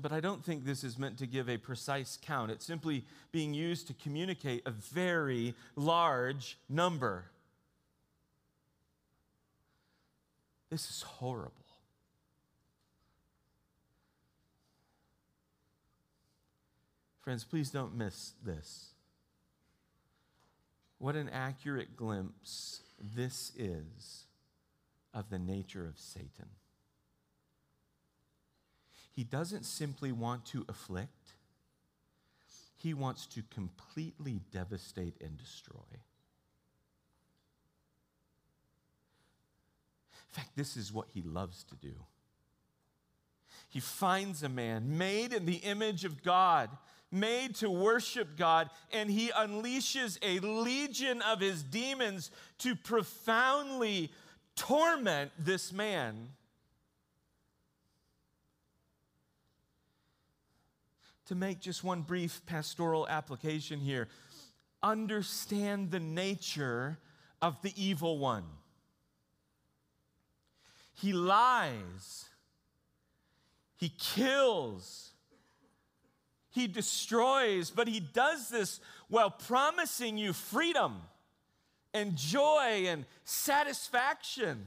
But 0.00 0.12
I 0.12 0.20
don't 0.20 0.44
think 0.44 0.64
this 0.64 0.82
is 0.84 0.98
meant 0.98 1.18
to 1.18 1.26
give 1.26 1.48
a 1.48 1.56
precise 1.56 2.18
count. 2.20 2.50
It's 2.50 2.64
simply 2.64 3.04
being 3.32 3.54
used 3.54 3.86
to 3.88 3.94
communicate 3.94 4.62
a 4.66 4.70
very 4.70 5.54
large 5.76 6.58
number. 6.68 7.26
This 10.70 10.90
is 10.90 11.02
horrible. 11.02 11.52
Friends, 17.22 17.44
please 17.44 17.70
don't 17.70 17.96
miss 17.96 18.32
this. 18.44 18.90
What 20.98 21.16
an 21.16 21.28
accurate 21.28 21.96
glimpse 21.96 22.82
this 22.98 23.52
is 23.56 24.24
of 25.12 25.28
the 25.30 25.38
nature 25.38 25.86
of 25.86 25.98
Satan. 25.98 26.48
He 29.16 29.24
doesn't 29.24 29.64
simply 29.64 30.12
want 30.12 30.44
to 30.46 30.66
afflict, 30.68 31.32
he 32.76 32.92
wants 32.92 33.24
to 33.28 33.42
completely 33.50 34.42
devastate 34.52 35.16
and 35.22 35.38
destroy. 35.38 35.80
In 40.12 40.42
fact, 40.42 40.50
this 40.54 40.76
is 40.76 40.92
what 40.92 41.08
he 41.14 41.22
loves 41.22 41.64
to 41.64 41.76
do. 41.76 41.94
He 43.70 43.80
finds 43.80 44.42
a 44.42 44.50
man 44.50 44.98
made 44.98 45.32
in 45.32 45.46
the 45.46 45.56
image 45.56 46.04
of 46.04 46.22
God, 46.22 46.68
made 47.10 47.54
to 47.56 47.70
worship 47.70 48.36
God, 48.36 48.68
and 48.92 49.10
he 49.10 49.28
unleashes 49.28 50.18
a 50.20 50.40
legion 50.40 51.22
of 51.22 51.40
his 51.40 51.62
demons 51.62 52.30
to 52.58 52.76
profoundly 52.76 54.12
torment 54.56 55.30
this 55.38 55.72
man. 55.72 56.28
To 61.26 61.34
make 61.34 61.60
just 61.60 61.82
one 61.82 62.02
brief 62.02 62.40
pastoral 62.46 63.08
application 63.08 63.80
here, 63.80 64.08
understand 64.82 65.90
the 65.90 65.98
nature 65.98 66.98
of 67.42 67.60
the 67.62 67.72
evil 67.76 68.18
one. 68.18 68.44
He 70.94 71.12
lies, 71.12 72.26
he 73.76 73.92
kills, 73.98 75.10
he 76.50 76.66
destroys, 76.66 77.70
but 77.70 77.88
he 77.88 78.00
does 78.00 78.48
this 78.48 78.80
while 79.08 79.30
promising 79.30 80.16
you 80.16 80.32
freedom 80.32 81.02
and 81.92 82.16
joy 82.16 82.84
and 82.86 83.04
satisfaction. 83.24 84.64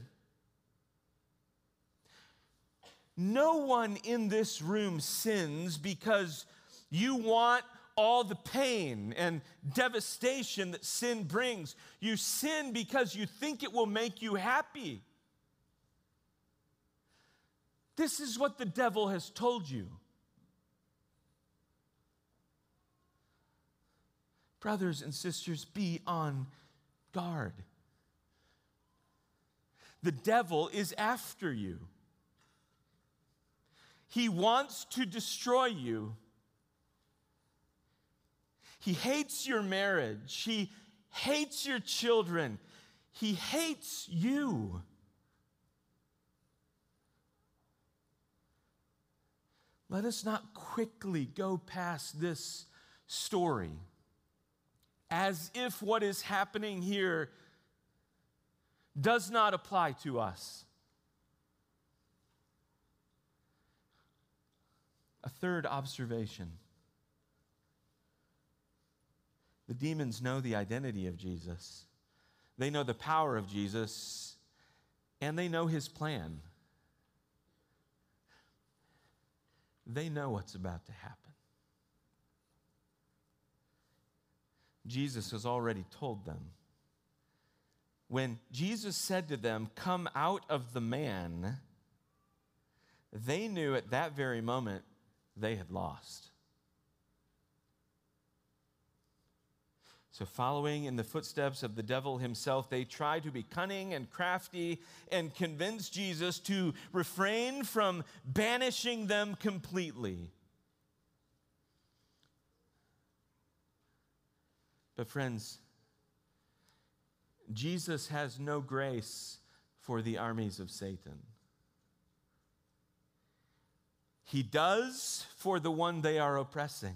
No 3.16 3.56
one 3.56 3.98
in 4.04 4.28
this 4.28 4.62
room 4.62 5.00
sins 5.00 5.76
because 5.76 6.46
you 6.90 7.14
want 7.16 7.64
all 7.96 8.24
the 8.24 8.36
pain 8.36 9.14
and 9.16 9.40
devastation 9.74 10.72
that 10.72 10.84
sin 10.84 11.24
brings. 11.24 11.76
You 12.00 12.16
sin 12.16 12.72
because 12.72 13.14
you 13.14 13.26
think 13.26 13.62
it 13.62 13.72
will 13.72 13.86
make 13.86 14.22
you 14.22 14.34
happy. 14.34 15.02
This 17.96 18.20
is 18.20 18.38
what 18.38 18.58
the 18.58 18.64
devil 18.64 19.08
has 19.08 19.28
told 19.30 19.68
you. 19.68 19.88
Brothers 24.60 25.02
and 25.02 25.14
sisters, 25.14 25.64
be 25.64 26.00
on 26.06 26.46
guard. 27.12 27.52
The 30.02 30.12
devil 30.12 30.70
is 30.72 30.94
after 30.96 31.52
you. 31.52 31.80
He 34.08 34.28
wants 34.28 34.86
to 34.90 35.04
destroy 35.06 35.66
you. 35.66 36.16
He 38.80 38.94
hates 38.94 39.46
your 39.46 39.62
marriage. 39.62 40.42
He 40.42 40.70
hates 41.10 41.66
your 41.66 41.80
children. 41.80 42.58
He 43.12 43.34
hates 43.34 44.08
you. 44.10 44.82
Let 49.90 50.04
us 50.04 50.24
not 50.24 50.54
quickly 50.54 51.26
go 51.26 51.58
past 51.58 52.20
this 52.20 52.66
story 53.06 53.72
as 55.10 55.50
if 55.54 55.82
what 55.82 56.02
is 56.02 56.22
happening 56.22 56.80
here 56.80 57.30
does 58.98 59.30
not 59.30 59.52
apply 59.52 59.92
to 60.04 60.20
us. 60.20 60.64
A 65.24 65.28
third 65.28 65.66
observation 65.66 66.52
the 69.70 69.74
demons 69.74 70.20
know 70.20 70.40
the 70.40 70.56
identity 70.56 71.06
of 71.06 71.16
Jesus, 71.16 71.84
they 72.58 72.70
know 72.70 72.82
the 72.82 72.92
power 72.92 73.36
of 73.36 73.48
Jesus, 73.48 74.34
and 75.20 75.38
they 75.38 75.46
know 75.46 75.68
his 75.68 75.86
plan. 75.86 76.40
They 79.86 80.08
know 80.08 80.30
what's 80.30 80.56
about 80.56 80.86
to 80.86 80.92
happen. 80.92 81.30
Jesus 84.88 85.30
has 85.30 85.46
already 85.46 85.84
told 86.00 86.26
them. 86.26 86.50
When 88.08 88.40
Jesus 88.50 88.96
said 88.96 89.28
to 89.28 89.36
them, 89.36 89.70
Come 89.76 90.08
out 90.16 90.42
of 90.48 90.72
the 90.72 90.80
man, 90.80 91.58
they 93.12 93.46
knew 93.46 93.76
at 93.76 93.92
that 93.92 94.16
very 94.16 94.40
moment 94.40 94.82
they 95.36 95.54
had 95.54 95.70
lost. 95.70 96.29
So, 100.12 100.24
following 100.24 100.84
in 100.84 100.96
the 100.96 101.04
footsteps 101.04 101.62
of 101.62 101.76
the 101.76 101.84
devil 101.84 102.18
himself, 102.18 102.68
they 102.68 102.84
try 102.84 103.20
to 103.20 103.30
be 103.30 103.44
cunning 103.44 103.94
and 103.94 104.10
crafty 104.10 104.80
and 105.12 105.32
convince 105.34 105.88
Jesus 105.88 106.40
to 106.40 106.74
refrain 106.92 107.62
from 107.62 108.02
banishing 108.24 109.06
them 109.06 109.36
completely. 109.36 110.30
But, 114.96 115.08
friends, 115.08 115.58
Jesus 117.52 118.08
has 118.08 118.40
no 118.40 118.60
grace 118.60 119.38
for 119.78 120.02
the 120.02 120.18
armies 120.18 120.58
of 120.58 120.70
Satan. 120.70 121.18
He 124.24 124.42
does 124.42 125.24
for 125.36 125.58
the 125.58 125.70
one 125.70 126.02
they 126.02 126.18
are 126.18 126.36
oppressing. 126.36 126.94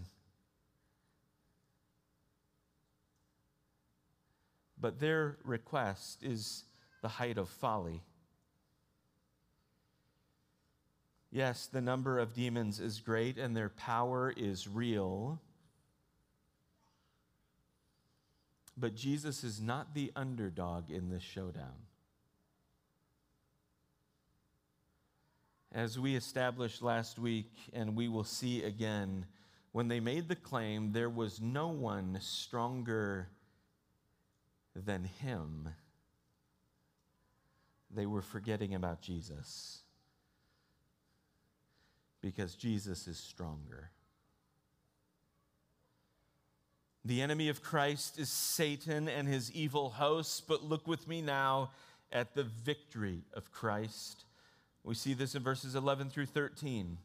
But 4.85 5.01
their 5.01 5.38
request 5.44 6.23
is 6.23 6.64
the 7.01 7.09
height 7.09 7.38
of 7.38 7.49
folly. 7.49 8.03
Yes, 11.31 11.68
the 11.68 11.81
number 11.81 12.18
of 12.18 12.35
demons 12.35 12.81
is 12.81 13.01
great 13.01 13.38
and 13.38 13.57
their 13.57 13.70
power 13.70 14.35
is 14.37 14.68
real. 14.68 15.40
But 18.77 18.94
Jesus 18.94 19.42
is 19.42 19.59
not 19.59 19.94
the 19.94 20.12
underdog 20.14 20.90
in 20.90 21.09
this 21.09 21.23
showdown. 21.23 21.87
As 25.73 25.99
we 25.99 26.14
established 26.14 26.83
last 26.83 27.18
week, 27.18 27.51
and 27.73 27.97
we 27.97 28.09
will 28.09 28.23
see 28.23 28.62
again, 28.62 29.25
when 29.73 29.88
they 29.88 30.01
made 30.01 30.29
the 30.29 30.37
claim, 30.37 30.92
there 30.92 31.09
was 31.09 31.40
no 31.40 31.68
one 31.68 32.18
stronger 32.20 33.31
than 34.74 35.04
him. 35.04 35.68
They 37.90 38.06
were 38.06 38.22
forgetting 38.22 38.74
about 38.74 39.00
Jesus 39.00 39.80
because 42.20 42.54
Jesus 42.54 43.06
is 43.06 43.18
stronger. 43.18 43.90
The 47.04 47.20
enemy 47.20 47.50
of 47.50 47.62
Christ 47.62 48.18
is 48.18 48.30
Satan 48.30 49.08
and 49.08 49.28
his 49.28 49.52
evil 49.52 49.90
hosts, 49.90 50.40
but 50.40 50.64
look 50.64 50.88
with 50.88 51.06
me 51.06 51.20
now 51.20 51.70
at 52.10 52.34
the 52.34 52.44
victory 52.44 53.24
of 53.34 53.52
Christ. 53.52 54.24
We 54.82 54.94
see 54.94 55.12
this 55.12 55.34
in 55.34 55.42
verses 55.42 55.74
11 55.74 56.08
through 56.10 56.26
13. 56.26 56.96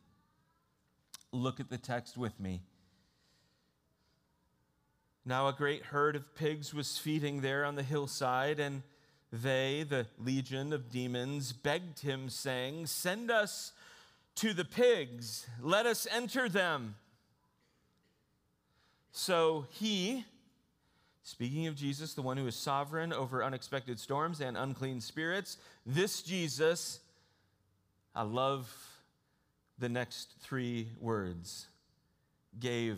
Look 1.34 1.60
at 1.60 1.70
the 1.70 1.78
text 1.78 2.18
with 2.18 2.40
me. 2.40 2.62
Now, 5.30 5.48
a 5.48 5.54
great 5.54 5.84
herd 5.84 6.16
of 6.16 6.34
pigs 6.34 6.74
was 6.74 6.98
feeding 6.98 7.42
there 7.42 7.64
on 7.64 7.76
the 7.76 7.84
hillside, 7.84 8.60
and 8.60 8.82
they, 9.32 9.86
the 9.88 10.08
legion 10.18 10.74
of 10.74 10.90
demons, 10.90 11.54
begged 11.54 12.00
him, 12.00 12.30
saying, 12.30 12.88
Send 12.88 13.30
us 13.30 13.72
to 14.38 14.54
the 14.54 14.66
pigs, 14.66 15.46
let 15.62 15.86
us 15.86 16.08
enter 16.12 16.50
them. 16.50 16.96
So 19.12 19.68
he, 19.70 20.26
speaking 21.22 21.68
of 21.68 21.76
Jesus, 21.76 22.16
the 22.16 22.24
one 22.24 22.38
who 22.38 22.48
is 22.48 22.56
sovereign 22.56 23.14
over 23.14 23.44
unexpected 23.44 24.00
storms 24.00 24.42
and 24.42 24.58
unclean 24.58 25.00
spirits, 25.00 25.58
this 25.86 26.24
Jesus, 26.24 27.02
I 28.16 28.24
love 28.24 28.76
the 29.78 29.90
next 29.90 30.34
three 30.42 30.88
words, 31.00 31.68
gave 32.60 32.98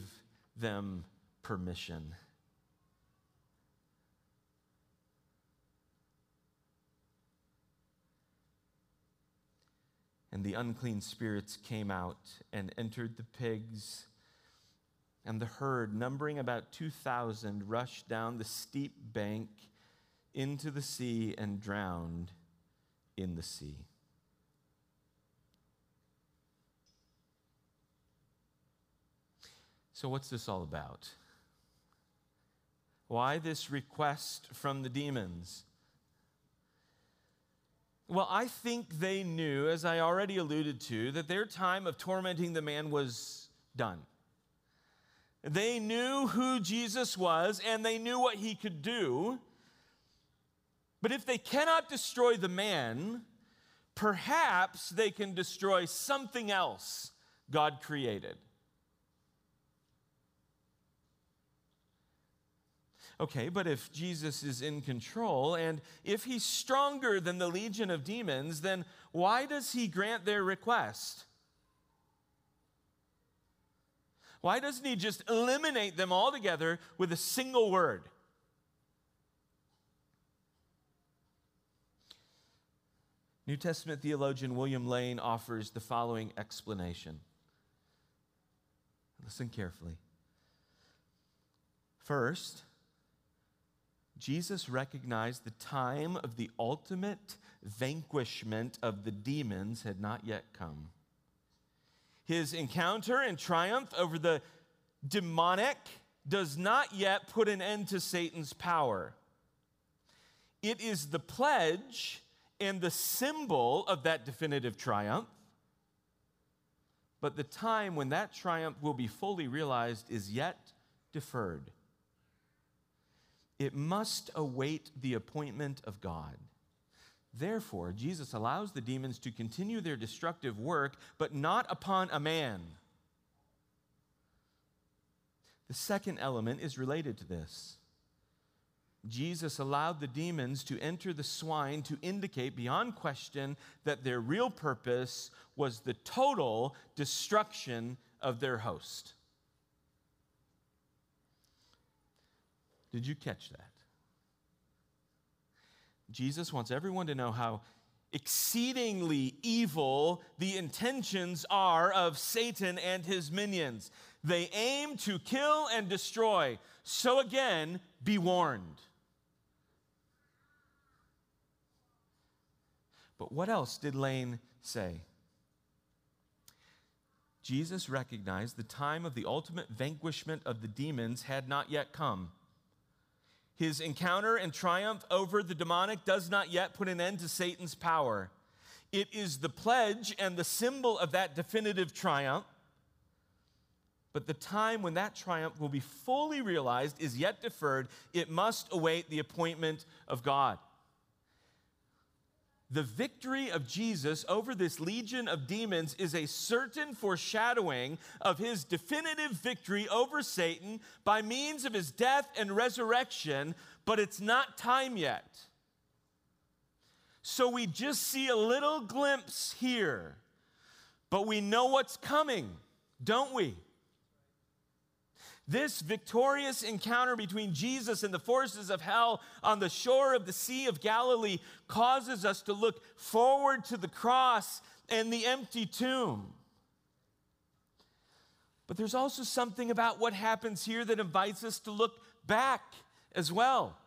them 0.55 1.03
permission. 1.43 2.13
And 10.31 10.43
the 10.43 10.53
unclean 10.53 11.01
spirits 11.01 11.57
came 11.57 11.91
out 11.91 12.29
and 12.53 12.73
entered 12.77 13.17
the 13.17 13.23
pigs 13.23 14.05
and 15.25 15.39
the 15.39 15.45
herd, 15.45 15.93
numbering 15.93 16.39
about 16.39 16.71
2,000, 16.71 17.69
rushed 17.69 18.07
down 18.07 18.37
the 18.37 18.43
steep 18.43 18.95
bank 19.13 19.49
into 20.33 20.71
the 20.71 20.81
sea 20.81 21.35
and 21.37 21.59
drowned 21.59 22.31
in 23.17 23.35
the 23.35 23.43
sea. 23.43 23.85
So, 29.93 30.09
what's 30.09 30.29
this 30.29 30.49
all 30.49 30.63
about? 30.63 31.09
Why 33.07 33.37
this 33.37 33.69
request 33.69 34.47
from 34.51 34.81
the 34.81 34.89
demons? 34.89 35.65
Well, 38.11 38.27
I 38.29 38.47
think 38.47 38.99
they 38.99 39.23
knew, 39.23 39.69
as 39.69 39.85
I 39.85 40.01
already 40.01 40.35
alluded 40.35 40.81
to, 40.81 41.13
that 41.13 41.29
their 41.29 41.45
time 41.45 41.87
of 41.87 41.97
tormenting 41.97 42.51
the 42.51 42.61
man 42.61 42.91
was 42.91 43.47
done. 43.77 43.99
They 45.43 45.79
knew 45.79 46.27
who 46.27 46.59
Jesus 46.59 47.17
was 47.17 47.61
and 47.65 47.85
they 47.85 47.97
knew 47.97 48.19
what 48.19 48.35
he 48.35 48.53
could 48.53 48.81
do. 48.81 49.39
But 51.01 51.13
if 51.13 51.25
they 51.25 51.37
cannot 51.37 51.87
destroy 51.87 52.35
the 52.35 52.49
man, 52.49 53.21
perhaps 53.95 54.89
they 54.89 55.09
can 55.09 55.33
destroy 55.33 55.85
something 55.85 56.51
else 56.51 57.11
God 57.49 57.77
created. 57.81 58.35
Okay, 63.21 63.49
but 63.49 63.67
if 63.67 63.91
Jesus 63.91 64.41
is 64.41 64.63
in 64.63 64.81
control 64.81 65.53
and 65.53 65.79
if 66.03 66.23
he's 66.23 66.43
stronger 66.43 67.19
than 67.19 67.37
the 67.37 67.47
legion 67.47 67.91
of 67.91 68.03
demons, 68.03 68.61
then 68.61 68.83
why 69.11 69.45
does 69.45 69.73
he 69.73 69.87
grant 69.87 70.25
their 70.25 70.43
request? 70.43 71.25
Why 74.41 74.59
doesn't 74.59 74.83
he 74.83 74.95
just 74.95 75.23
eliminate 75.29 75.97
them 75.97 76.11
altogether 76.11 76.79
with 76.97 77.11
a 77.11 77.15
single 77.15 77.69
word? 77.69 78.09
New 83.45 83.57
Testament 83.57 84.01
theologian 84.01 84.55
William 84.55 84.87
Lane 84.87 85.19
offers 85.19 85.69
the 85.69 85.79
following 85.79 86.31
explanation. 86.39 87.19
Listen 89.23 89.47
carefully. 89.47 89.97
First, 91.99 92.63
Jesus 94.21 94.69
recognized 94.69 95.43
the 95.43 95.51
time 95.51 96.15
of 96.17 96.35
the 96.37 96.51
ultimate 96.59 97.37
vanquishment 97.63 98.77
of 98.83 99.03
the 99.03 99.09
demons 99.09 99.81
had 99.81 99.99
not 99.99 100.21
yet 100.23 100.43
come. 100.53 100.89
His 102.25 102.53
encounter 102.53 103.19
and 103.19 103.35
triumph 103.35 103.89
over 103.97 104.19
the 104.19 104.43
demonic 105.05 105.77
does 106.27 106.55
not 106.55 106.93
yet 106.93 107.29
put 107.29 107.49
an 107.49 107.63
end 107.63 107.87
to 107.87 107.99
Satan's 107.99 108.53
power. 108.53 109.15
It 110.61 110.79
is 110.81 111.07
the 111.07 111.19
pledge 111.19 112.21
and 112.59 112.79
the 112.79 112.91
symbol 112.91 113.87
of 113.87 114.03
that 114.03 114.23
definitive 114.23 114.77
triumph. 114.77 115.29
But 117.21 117.35
the 117.35 117.43
time 117.43 117.95
when 117.95 118.09
that 118.09 118.35
triumph 118.35 118.77
will 118.81 118.93
be 118.93 119.07
fully 119.07 119.47
realized 119.47 120.11
is 120.11 120.31
yet 120.31 120.59
deferred. 121.11 121.71
It 123.61 123.75
must 123.75 124.31
await 124.33 124.89
the 124.99 125.13
appointment 125.13 125.81
of 125.83 126.01
God. 126.01 126.35
Therefore, 127.31 127.93
Jesus 127.95 128.33
allows 128.33 128.71
the 128.71 128.81
demons 128.81 129.19
to 129.19 129.29
continue 129.29 129.81
their 129.81 129.95
destructive 129.95 130.57
work, 130.57 130.95
but 131.19 131.35
not 131.35 131.67
upon 131.69 132.09
a 132.11 132.19
man. 132.19 132.61
The 135.67 135.75
second 135.75 136.17
element 136.17 136.59
is 136.61 136.79
related 136.79 137.19
to 137.19 137.27
this. 137.27 137.77
Jesus 139.07 139.59
allowed 139.59 139.99
the 139.99 140.07
demons 140.07 140.63
to 140.63 140.79
enter 140.79 141.13
the 141.13 141.23
swine 141.23 141.83
to 141.83 141.99
indicate 142.01 142.55
beyond 142.55 142.95
question 142.95 143.55
that 143.83 144.03
their 144.03 144.21
real 144.21 144.49
purpose 144.49 145.29
was 145.55 145.81
the 145.81 145.93
total 145.93 146.75
destruction 146.95 147.97
of 148.23 148.39
their 148.39 148.57
host. 148.57 149.13
Did 152.91 153.07
you 153.07 153.15
catch 153.15 153.49
that? 153.49 153.69
Jesus 156.11 156.51
wants 156.51 156.71
everyone 156.71 157.07
to 157.07 157.15
know 157.15 157.31
how 157.31 157.61
exceedingly 158.13 159.35
evil 159.41 160.21
the 160.37 160.57
intentions 160.57 161.45
are 161.49 161.91
of 161.91 162.17
Satan 162.17 162.77
and 162.77 163.05
his 163.05 163.31
minions. 163.31 163.91
They 164.23 164.49
aim 164.53 164.97
to 164.97 165.19
kill 165.19 165.67
and 165.73 165.87
destroy. 165.87 166.59
So 166.83 167.19
again, 167.19 167.79
be 168.03 168.17
warned. 168.17 168.81
But 173.17 173.31
what 173.31 173.49
else 173.49 173.77
did 173.77 173.95
Lane 173.95 174.39
say? 174.61 175.01
Jesus 177.43 177.89
recognized 177.89 178.57
the 178.57 178.63
time 178.63 179.05
of 179.05 179.15
the 179.15 179.25
ultimate 179.25 179.69
vanquishment 179.69 180.41
of 180.45 180.61
the 180.61 180.67
demons 180.67 181.23
had 181.23 181.47
not 181.47 181.71
yet 181.71 181.91
come. 181.91 182.31
His 183.61 183.79
encounter 183.79 184.37
and 184.37 184.51
triumph 184.51 185.05
over 185.11 185.43
the 185.43 185.53
demonic 185.53 186.03
does 186.03 186.31
not 186.31 186.51
yet 186.51 186.73
put 186.73 186.89
an 186.89 186.99
end 186.99 187.19
to 187.19 187.29
Satan's 187.29 187.75
power. 187.75 188.31
It 188.91 189.07
is 189.13 189.37
the 189.37 189.49
pledge 189.49 190.15
and 190.17 190.35
the 190.35 190.43
symbol 190.43 190.97
of 190.97 191.11
that 191.11 191.35
definitive 191.35 191.93
triumph. 191.93 192.47
But 194.13 194.25
the 194.25 194.33
time 194.33 194.81
when 194.81 194.95
that 194.95 195.13
triumph 195.13 195.61
will 195.61 195.69
be 195.69 195.79
fully 195.79 196.41
realized 196.41 196.99
is 196.99 197.15
yet 197.15 197.43
deferred. 197.43 197.89
It 198.13 198.31
must 198.31 198.67
await 198.71 199.11
the 199.11 199.19
appointment 199.19 199.85
of 200.07 200.23
God 200.23 200.57
the 202.71 202.83
victory 202.83 203.49
of 203.51 203.67
Jesus 203.67 204.23
over 204.29 204.55
this 204.55 204.79
legion 204.79 205.27
of 205.27 205.45
demons 205.45 205.93
is 205.99 206.15
a 206.15 206.25
certain 206.25 206.95
foreshadowing 206.95 207.97
of 208.21 208.37
his 208.37 208.63
definitive 208.63 209.31
victory 209.31 209.89
over 209.89 210.21
Satan 210.21 210.79
by 211.03 211.21
means 211.21 211.65
of 211.65 211.73
his 211.73 211.91
death 211.91 212.29
and 212.39 212.55
resurrection, 212.55 213.55
but 213.83 213.99
it's 213.99 214.21
not 214.21 214.57
time 214.57 214.95
yet. 214.95 215.25
So 217.21 217.49
we 217.49 217.67
just 217.67 218.03
see 218.03 218.29
a 218.29 218.35
little 218.35 218.81
glimpse 218.81 219.53
here, 219.59 220.15
but 221.09 221.27
we 221.27 221.41
know 221.41 221.65
what's 221.65 221.97
coming, 221.97 222.49
don't 223.03 223.33
we? 223.33 223.57
This 225.47 225.81
victorious 225.81 226.63
encounter 226.63 227.15
between 227.15 227.53
Jesus 227.53 228.03
and 228.03 228.13
the 228.13 228.19
forces 228.19 228.69
of 228.69 228.81
hell 228.81 229.21
on 229.43 229.59
the 229.59 229.69
shore 229.69 230.13
of 230.13 230.25
the 230.25 230.33
Sea 230.33 230.67
of 230.67 230.81
Galilee 230.81 231.39
causes 231.67 232.23
us 232.23 232.41
to 232.43 232.53
look 232.53 232.81
forward 232.95 233.65
to 233.65 233.77
the 233.77 233.87
cross 233.87 234.61
and 234.89 235.11
the 235.11 235.25
empty 235.25 235.65
tomb. 235.65 236.33
But 238.67 238.77
there's 238.77 238.95
also 238.95 239.23
something 239.23 239.71
about 239.71 239.99
what 239.99 240.13
happens 240.13 240.63
here 240.63 240.85
that 240.85 240.99
invites 240.99 241.43
us 241.43 241.59
to 241.61 241.71
look 241.71 241.99
back 242.25 242.61
as 243.13 243.29
well. 243.29 243.77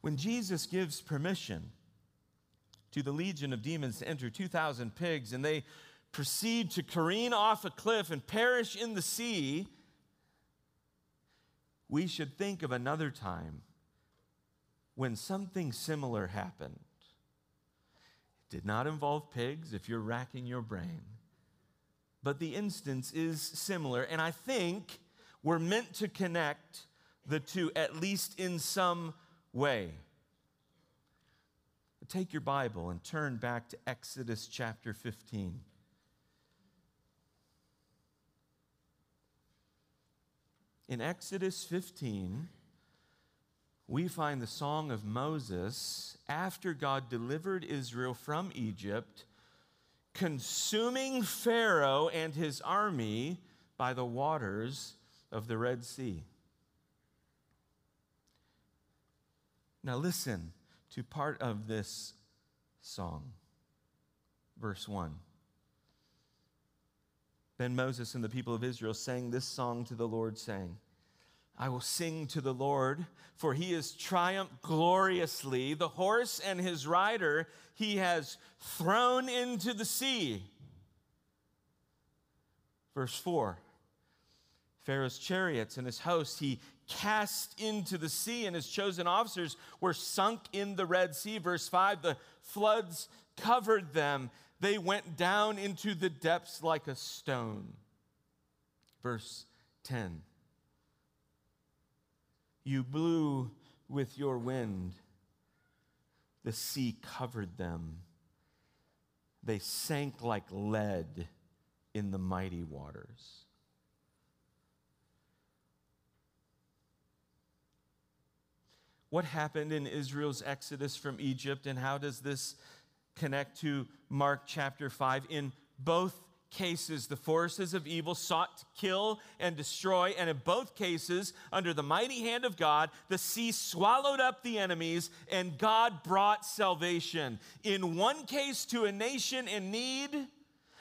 When 0.00 0.16
Jesus 0.16 0.66
gives 0.66 1.00
permission 1.00 1.70
to 2.92 3.02
the 3.02 3.12
legion 3.12 3.52
of 3.52 3.62
demons 3.62 3.98
to 3.98 4.08
enter 4.08 4.30
2,000 4.30 4.94
pigs 4.94 5.32
and 5.32 5.44
they 5.44 5.62
proceed 6.12 6.70
to 6.72 6.82
careen 6.82 7.32
off 7.32 7.64
a 7.64 7.70
cliff 7.70 8.10
and 8.10 8.26
perish 8.26 8.76
in 8.76 8.94
the 8.94 9.02
sea, 9.02 9.68
we 11.88 12.06
should 12.06 12.36
think 12.36 12.62
of 12.62 12.72
another 12.72 13.10
time 13.10 13.62
when 14.94 15.16
something 15.16 15.72
similar 15.72 16.28
happened. 16.28 16.78
It 18.48 18.56
did 18.56 18.66
not 18.66 18.86
involve 18.86 19.30
pigs, 19.30 19.72
if 19.72 19.88
you're 19.88 20.00
racking 20.00 20.46
your 20.46 20.62
brain, 20.62 21.02
but 22.22 22.38
the 22.38 22.54
instance 22.54 23.12
is 23.12 23.40
similar. 23.40 24.02
And 24.02 24.20
I 24.20 24.30
think 24.30 24.98
we're 25.42 25.58
meant 25.58 25.94
to 25.94 26.08
connect 26.08 26.86
the 27.26 27.40
two, 27.40 27.70
at 27.74 27.96
least 27.96 28.38
in 28.38 28.58
some 28.58 29.14
way. 29.52 29.92
Take 32.08 32.32
your 32.32 32.40
Bible 32.40 32.90
and 32.90 33.02
turn 33.04 33.36
back 33.36 33.68
to 33.68 33.78
Exodus 33.86 34.48
chapter 34.48 34.92
15. 34.92 35.60
In 40.90 41.00
Exodus 41.00 41.62
15, 41.62 42.48
we 43.86 44.08
find 44.08 44.42
the 44.42 44.46
song 44.48 44.90
of 44.90 45.04
Moses 45.04 46.18
after 46.28 46.74
God 46.74 47.08
delivered 47.08 47.64
Israel 47.64 48.12
from 48.12 48.50
Egypt, 48.56 49.24
consuming 50.14 51.22
Pharaoh 51.22 52.08
and 52.08 52.34
his 52.34 52.60
army 52.62 53.38
by 53.76 53.92
the 53.92 54.04
waters 54.04 54.94
of 55.30 55.46
the 55.46 55.56
Red 55.56 55.84
Sea. 55.84 56.24
Now, 59.84 59.96
listen 59.96 60.50
to 60.96 61.04
part 61.04 61.40
of 61.40 61.68
this 61.68 62.14
song. 62.82 63.30
Verse 64.60 64.88
1. 64.88 65.14
Then 67.60 67.76
Moses 67.76 68.14
and 68.14 68.24
the 68.24 68.28
people 68.30 68.54
of 68.54 68.64
Israel 68.64 68.94
sang 68.94 69.30
this 69.30 69.44
song 69.44 69.84
to 69.84 69.94
the 69.94 70.08
Lord, 70.08 70.38
saying, 70.38 70.78
I 71.58 71.68
will 71.68 71.82
sing 71.82 72.26
to 72.28 72.40
the 72.40 72.54
Lord, 72.54 73.04
for 73.36 73.52
he 73.52 73.74
has 73.74 73.92
triumphed 73.92 74.62
gloriously. 74.62 75.74
The 75.74 75.88
horse 75.88 76.40
and 76.40 76.58
his 76.58 76.86
rider 76.86 77.48
he 77.74 77.98
has 77.98 78.38
thrown 78.60 79.28
into 79.28 79.74
the 79.74 79.84
sea. 79.84 80.42
Verse 82.94 83.14
4 83.18 83.58
Pharaoh's 84.84 85.18
chariots 85.18 85.76
and 85.76 85.84
his 85.84 85.98
host 85.98 86.40
he 86.40 86.60
cast 86.88 87.60
into 87.60 87.98
the 87.98 88.08
sea, 88.08 88.46
and 88.46 88.56
his 88.56 88.68
chosen 88.68 89.06
officers 89.06 89.58
were 89.82 89.92
sunk 89.92 90.40
in 90.54 90.76
the 90.76 90.86
Red 90.86 91.14
Sea. 91.14 91.36
Verse 91.36 91.68
5 91.68 92.00
The 92.00 92.16
floods 92.40 93.10
covered 93.36 93.92
them 93.92 94.30
they 94.60 94.76
went 94.78 95.16
down 95.16 95.58
into 95.58 95.94
the 95.94 96.10
depths 96.10 96.62
like 96.62 96.86
a 96.86 96.94
stone. 96.94 97.72
Verse 99.02 99.46
10 99.84 100.22
You 102.64 102.82
blew 102.82 103.50
with 103.88 104.18
your 104.18 104.38
wind, 104.38 104.92
the 106.44 106.52
sea 106.52 106.96
covered 107.02 107.56
them. 107.56 107.98
They 109.42 109.58
sank 109.58 110.22
like 110.22 110.44
lead 110.50 111.28
in 111.94 112.10
the 112.10 112.18
mighty 112.18 112.62
waters. 112.62 113.46
What 119.08 119.24
happened 119.24 119.72
in 119.72 119.86
Israel's 119.88 120.42
exodus 120.46 120.94
from 120.94 121.16
Egypt, 121.18 121.66
and 121.66 121.78
how 121.78 121.98
does 121.98 122.20
this 122.20 122.54
connect 123.20 123.60
to 123.60 123.86
Mark 124.08 124.46
chapter 124.46 124.88
5. 124.88 125.26
In 125.28 125.52
both 125.78 126.18
cases, 126.50 127.06
the 127.06 127.16
forces 127.16 127.74
of 127.74 127.86
evil 127.86 128.14
sought 128.14 128.58
to 128.58 128.64
kill 128.74 129.20
and 129.38 129.56
destroy, 129.56 130.14
and 130.18 130.30
in 130.30 130.40
both 130.44 130.74
cases, 130.74 131.34
under 131.52 131.74
the 131.74 131.82
mighty 131.82 132.22
hand 132.22 132.46
of 132.46 132.56
God, 132.56 132.90
the 133.08 133.18
sea 133.18 133.52
swallowed 133.52 134.20
up 134.20 134.42
the 134.42 134.58
enemies 134.58 135.10
and 135.30 135.58
God 135.58 136.02
brought 136.02 136.46
salvation. 136.46 137.38
In 137.62 137.94
one 137.96 138.24
case, 138.24 138.64
to 138.66 138.86
a 138.86 138.92
nation 138.92 139.46
in 139.46 139.70
need 139.70 140.10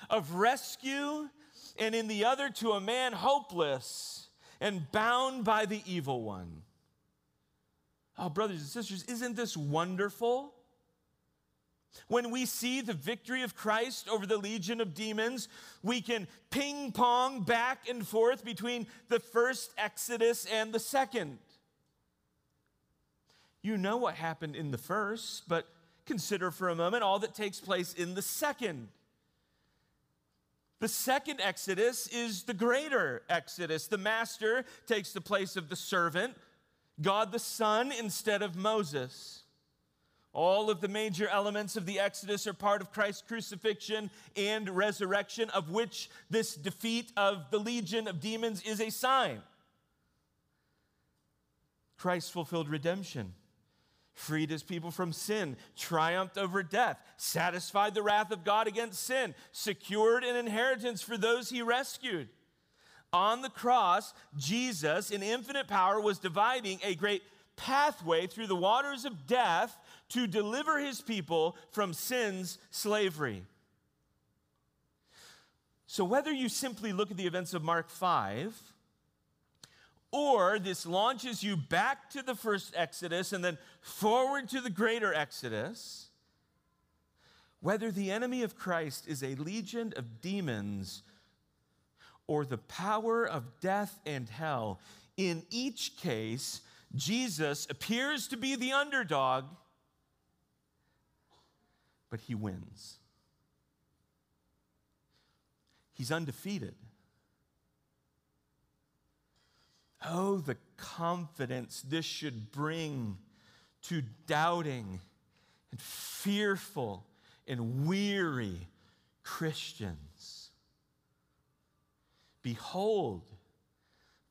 of 0.10 0.34
rescue, 0.34 1.30
and 1.78 1.93
in 1.93 2.08
the 2.08 2.23
other, 2.23 2.49
to 2.49 2.71
a 2.71 2.82
man 2.82 3.12
hopeless 3.12 4.30
and 4.62 4.89
bound 4.93 5.43
by 5.43 5.65
the 5.65 5.82
evil 5.86 6.23
one. 6.23 6.63
Oh, 8.17 8.30
brothers 8.30 8.60
and 8.60 8.67
sisters, 8.67 9.04
isn't 9.04 9.36
this 9.36 9.56
wonderful? 9.56 10.54
When 12.08 12.32
we 12.32 12.45
see 12.45 12.82
the 12.82 12.93
victory 12.93 13.43
of 13.43 13.56
Christ 13.56 14.08
over 14.10 14.25
the 14.25 14.38
legion 14.38 14.82
of 14.82 14.93
demons, 14.93 15.47
we 15.84 16.02
can 16.02 16.28
ping 16.49 16.91
pong 16.91 17.41
back 17.41 17.89
and 17.89 18.08
forth 18.08 18.43
between 18.43 18.88
the 19.10 19.19
first 19.19 19.73
Exodus 19.78 20.45
and 20.45 20.73
the 20.73 20.80
second. 20.80 21.39
You 23.62 23.78
know 23.78 23.97
what 23.97 24.15
happened 24.15 24.56
in 24.56 24.71
the 24.71 24.78
first, 24.78 25.43
but 25.47 25.67
consider 26.06 26.52
for 26.52 26.69
a 26.69 26.75
moment 26.75 27.04
all 27.04 27.19
that 27.19 27.36
takes 27.36 27.60
place 27.60 27.93
in 27.93 28.15
the 28.15 28.21
second. 28.21 28.88
The 30.80 30.88
second 30.88 31.41
Exodus 31.41 32.08
is 32.08 32.43
the 32.43 32.54
greater 32.54 33.23
Exodus. 33.30 33.88
The 33.88 33.97
master 33.97 34.63
takes 34.88 35.12
the 35.12 35.21
place 35.21 35.58
of 35.58 35.67
the 35.67 35.75
servant, 35.75 36.36
God 37.02 37.32
the 37.32 37.39
Son 37.39 37.91
instead 37.91 38.41
of 38.41 38.56
Moses. 38.56 39.43
All 40.32 40.70
of 40.70 40.80
the 40.80 40.88
major 40.88 41.28
elements 41.28 41.76
of 41.76 41.86
the 41.86 42.00
Exodus 42.00 42.46
are 42.46 42.54
part 42.54 42.82
of 42.82 42.92
Christ's 42.92 43.24
crucifixion 43.28 44.12
and 44.36 44.70
resurrection, 44.70 45.50
of 45.50 45.72
which 45.72 46.10
this 46.30 46.54
defeat 46.54 47.12
of 47.18 47.50
the 47.50 47.60
legion 47.60 48.08
of 48.08 48.20
demons 48.20 48.62
is 48.62 48.80
a 48.80 48.92
sign. 48.92 49.42
Christ 51.98 52.32
fulfilled 52.32 52.70
redemption, 52.70 53.34
freed 54.13 54.52
his 54.52 54.63
people 54.63 54.92
from 54.92 55.12
sin, 55.12 55.58
triumphed 55.76 56.38
over 56.38 56.62
death, 56.62 57.00
satisfied 57.18 57.96
the 57.96 58.04
wrath 58.04 58.32
of 58.32 58.44
God 58.44 58.68
against 58.68 59.04
sin, 59.04 59.34
secured 59.52 60.24
an 60.24 60.36
inheritance 60.36 61.02
for 61.02 61.18
those 61.18 61.50
he 61.50 61.62
rescued. 61.62 62.30
On 63.12 63.42
the 63.42 63.50
cross, 63.50 64.13
Jesus, 64.38 65.10
in 65.10 65.24
infinite 65.24 65.68
power, 65.68 66.00
was 66.00 66.20
dividing 66.20 66.80
a 66.84 66.94
great 66.94 67.24
pathway 67.56 68.28
through 68.28 68.48
the 68.48 68.56
waters 68.56 69.04
of 69.04 69.28
death 69.28 69.78
to 70.10 70.28
deliver 70.28 70.80
his 70.80 71.02
people 71.02 71.56
from 71.72 71.93
sin's 71.93 72.58
slavery. 72.72 73.43
So, 75.88 76.04
whether 76.04 76.32
you 76.32 76.50
simply 76.50 76.93
look 76.93 77.10
at 77.10 77.17
the 77.17 77.26
events 77.26 77.54
of 77.54 77.63
Mark 77.63 77.89
5, 77.89 78.56
or 80.12 80.60
this 80.60 80.86
launches 80.86 81.43
you 81.43 81.56
back 81.56 82.10
to 82.12 82.22
the 82.22 82.36
first 82.36 82.74
Exodus 82.76 83.34
and 83.34 83.43
then 83.43 83.58
forward 83.82 84.50
to 84.50 84.62
the 84.62 84.69
greater 84.69 85.13
Exodus, 85.13 86.08
whether 87.62 87.91
the 87.91 88.12
enemy 88.12 88.43
of 88.43 88.56
Christ 88.56 89.08
is 89.08 89.24
a 89.24 89.36
legion 89.36 89.93
of 89.95 90.22
demons 90.22 91.04
or 92.28 92.45
the 92.45 92.58
power 92.58 93.28
of 93.28 93.60
death 93.60 94.00
and 94.06 94.30
hell, 94.30 94.80
in 95.17 95.43
each 95.50 95.98
case, 95.98 96.62
Jesus 96.95 97.67
appears 97.69 98.28
to 98.28 98.38
be 98.38 98.56
the 98.56 98.72
underdog, 98.72 99.45
but 102.10 102.19
he 102.22 102.36
wins. 102.36 103.00
He's 105.93 106.12
undefeated. 106.12 106.76
Oh, 110.06 110.38
the 110.38 110.58
confidence 110.78 111.84
this 111.88 112.06
should 112.06 112.52
bring 112.52 113.17
to 113.84 114.02
doubting 114.28 115.02
and 115.72 115.80
fearful 115.80 117.06
and 117.48 117.86
weary 117.86 118.67
Christians. 119.24 120.52
Behold, 122.41 123.24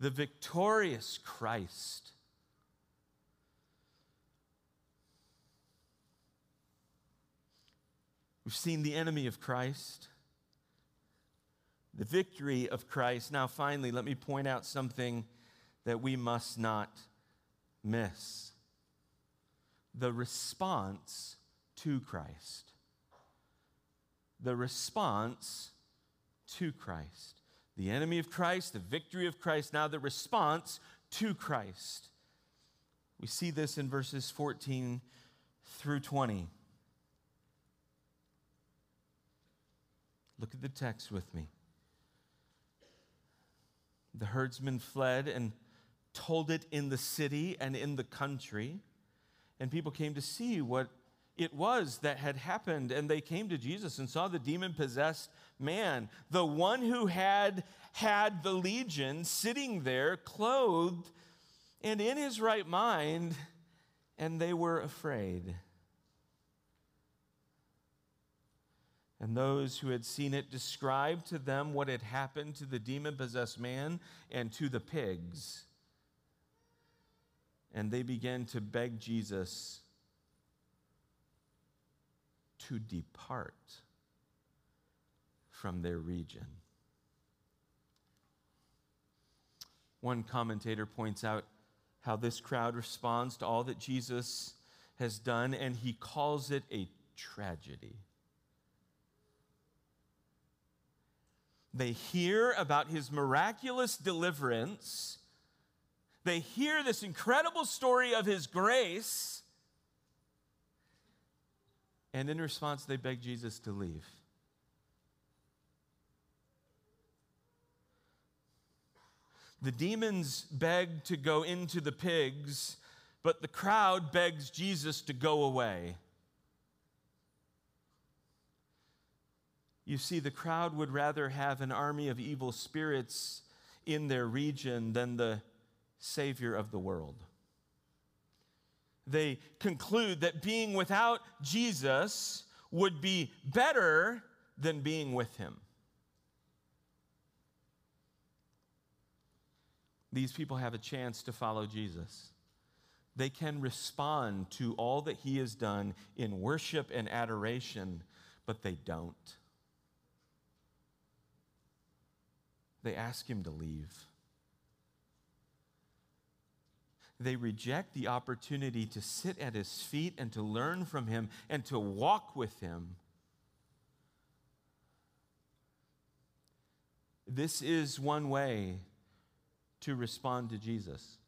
the 0.00 0.10
victorious 0.10 1.18
Christ. 1.22 2.12
We've 8.48 8.56
seen 8.56 8.82
the 8.82 8.94
enemy 8.94 9.26
of 9.26 9.40
Christ, 9.40 10.08
the 11.92 12.06
victory 12.06 12.66
of 12.66 12.88
Christ. 12.88 13.30
Now, 13.30 13.46
finally, 13.46 13.90
let 13.90 14.06
me 14.06 14.14
point 14.14 14.48
out 14.48 14.64
something 14.64 15.26
that 15.84 16.00
we 16.00 16.16
must 16.16 16.58
not 16.58 16.88
miss 17.84 18.52
the 19.94 20.10
response 20.10 21.36
to 21.82 22.00
Christ. 22.00 22.72
The 24.42 24.56
response 24.56 25.72
to 26.54 26.72
Christ. 26.72 27.42
The 27.76 27.90
enemy 27.90 28.18
of 28.18 28.30
Christ, 28.30 28.72
the 28.72 28.78
victory 28.78 29.26
of 29.26 29.38
Christ, 29.38 29.74
now 29.74 29.88
the 29.88 29.98
response 29.98 30.80
to 31.10 31.34
Christ. 31.34 32.08
We 33.20 33.28
see 33.28 33.50
this 33.50 33.76
in 33.76 33.90
verses 33.90 34.30
14 34.30 35.02
through 35.66 36.00
20. 36.00 36.48
Look 40.38 40.54
at 40.54 40.62
the 40.62 40.68
text 40.68 41.10
with 41.10 41.32
me. 41.34 41.48
The 44.14 44.26
herdsmen 44.26 44.78
fled 44.78 45.28
and 45.28 45.52
told 46.14 46.50
it 46.50 46.66
in 46.70 46.88
the 46.88 46.98
city 46.98 47.56
and 47.60 47.76
in 47.76 47.96
the 47.96 48.04
country. 48.04 48.80
And 49.60 49.70
people 49.70 49.92
came 49.92 50.14
to 50.14 50.20
see 50.20 50.60
what 50.60 50.88
it 51.36 51.54
was 51.54 51.98
that 51.98 52.18
had 52.18 52.36
happened. 52.36 52.90
And 52.90 53.08
they 53.08 53.20
came 53.20 53.48
to 53.48 53.58
Jesus 53.58 53.98
and 53.98 54.08
saw 54.08 54.28
the 54.28 54.38
demon 54.38 54.74
possessed 54.74 55.30
man, 55.58 56.08
the 56.30 56.44
one 56.44 56.82
who 56.82 57.06
had 57.06 57.64
had 57.92 58.42
the 58.42 58.52
legion 58.52 59.24
sitting 59.24 59.82
there, 59.82 60.16
clothed 60.16 61.08
and 61.80 62.00
in 62.00 62.16
his 62.16 62.40
right 62.40 62.66
mind, 62.66 63.34
and 64.18 64.40
they 64.40 64.52
were 64.52 64.80
afraid. 64.80 65.54
And 69.20 69.36
those 69.36 69.78
who 69.78 69.88
had 69.88 70.04
seen 70.04 70.32
it 70.32 70.50
described 70.50 71.26
to 71.28 71.38
them 71.38 71.74
what 71.74 71.88
had 71.88 72.02
happened 72.02 72.54
to 72.56 72.64
the 72.64 72.78
demon 72.78 73.16
possessed 73.16 73.58
man 73.58 73.98
and 74.30 74.52
to 74.52 74.68
the 74.68 74.80
pigs 74.80 75.64
and 77.74 77.90
they 77.90 78.02
began 78.02 78.44
to 78.46 78.60
beg 78.60 78.98
Jesus 78.98 79.80
to 82.58 82.78
depart 82.78 83.54
from 85.50 85.82
their 85.82 85.98
region. 85.98 86.46
One 90.00 90.22
commentator 90.22 90.86
points 90.86 91.24
out 91.24 91.44
how 92.00 92.16
this 92.16 92.40
crowd 92.40 92.76
responds 92.76 93.36
to 93.38 93.46
all 93.46 93.64
that 93.64 93.78
Jesus 93.78 94.54
has 94.98 95.18
done, 95.18 95.54
and 95.54 95.76
he 95.76 95.92
calls 95.92 96.50
it 96.50 96.62
a 96.72 96.88
tragedy. 97.16 97.96
They 101.74 101.92
hear 101.92 102.54
about 102.56 102.88
his 102.88 103.12
miraculous 103.12 103.96
deliverance 103.96 105.18
they 106.28 106.40
hear 106.40 106.82
this 106.82 107.02
incredible 107.02 107.64
story 107.64 108.14
of 108.14 108.26
his 108.26 108.46
grace, 108.46 109.40
and 112.12 112.28
in 112.28 112.38
response, 112.38 112.84
they 112.84 112.96
beg 112.96 113.22
Jesus 113.22 113.58
to 113.60 113.70
leave. 113.70 114.04
The 119.62 119.72
demons 119.72 120.42
beg 120.52 121.02
to 121.04 121.16
go 121.16 121.44
into 121.44 121.80
the 121.80 121.92
pigs, 121.92 122.76
but 123.22 123.40
the 123.40 123.48
crowd 123.48 124.12
begs 124.12 124.50
Jesus 124.50 125.00
to 125.00 125.14
go 125.14 125.44
away. 125.44 125.96
You 129.88 129.96
see, 129.96 130.18
the 130.18 130.30
crowd 130.30 130.76
would 130.76 130.90
rather 130.90 131.30
have 131.30 131.62
an 131.62 131.72
army 131.72 132.08
of 132.08 132.20
evil 132.20 132.52
spirits 132.52 133.40
in 133.86 134.06
their 134.06 134.26
region 134.26 134.92
than 134.92 135.16
the 135.16 135.40
Savior 135.98 136.54
of 136.54 136.70
the 136.70 136.78
world. 136.78 137.14
They 139.06 139.38
conclude 139.58 140.20
that 140.20 140.42
being 140.42 140.74
without 140.74 141.20
Jesus 141.40 142.44
would 142.70 143.00
be 143.00 143.32
better 143.46 144.22
than 144.58 144.82
being 144.82 145.14
with 145.14 145.34
him. 145.38 145.56
These 150.12 150.32
people 150.32 150.58
have 150.58 150.74
a 150.74 150.78
chance 150.78 151.22
to 151.22 151.32
follow 151.32 151.64
Jesus. 151.64 152.28
They 153.16 153.30
can 153.30 153.62
respond 153.62 154.50
to 154.50 154.74
all 154.74 155.00
that 155.00 155.16
he 155.16 155.38
has 155.38 155.54
done 155.54 155.94
in 156.14 156.42
worship 156.42 156.90
and 156.92 157.08
adoration, 157.08 158.02
but 158.44 158.62
they 158.62 158.76
don't. 158.84 159.14
They 162.88 162.96
ask 162.96 163.28
him 163.28 163.44
to 163.44 163.50
leave 163.50 164.08
they 167.20 167.36
reject 167.36 167.94
the 167.94 168.06
opportunity 168.08 168.86
to 168.86 169.02
sit 169.02 169.38
at 169.38 169.54
his 169.54 169.82
feet 169.82 170.14
and 170.16 170.32
to 170.32 170.40
learn 170.40 170.84
from 170.84 171.08
him 171.08 171.28
and 171.50 171.64
to 171.66 171.78
walk 171.78 172.36
with 172.36 172.60
him. 172.60 172.96
This 177.26 177.60
is 177.60 177.98
one 177.98 178.30
way 178.30 178.76
to 179.80 179.94
respond 179.94 180.48
to 180.50 180.58
Jesus. 180.58 181.18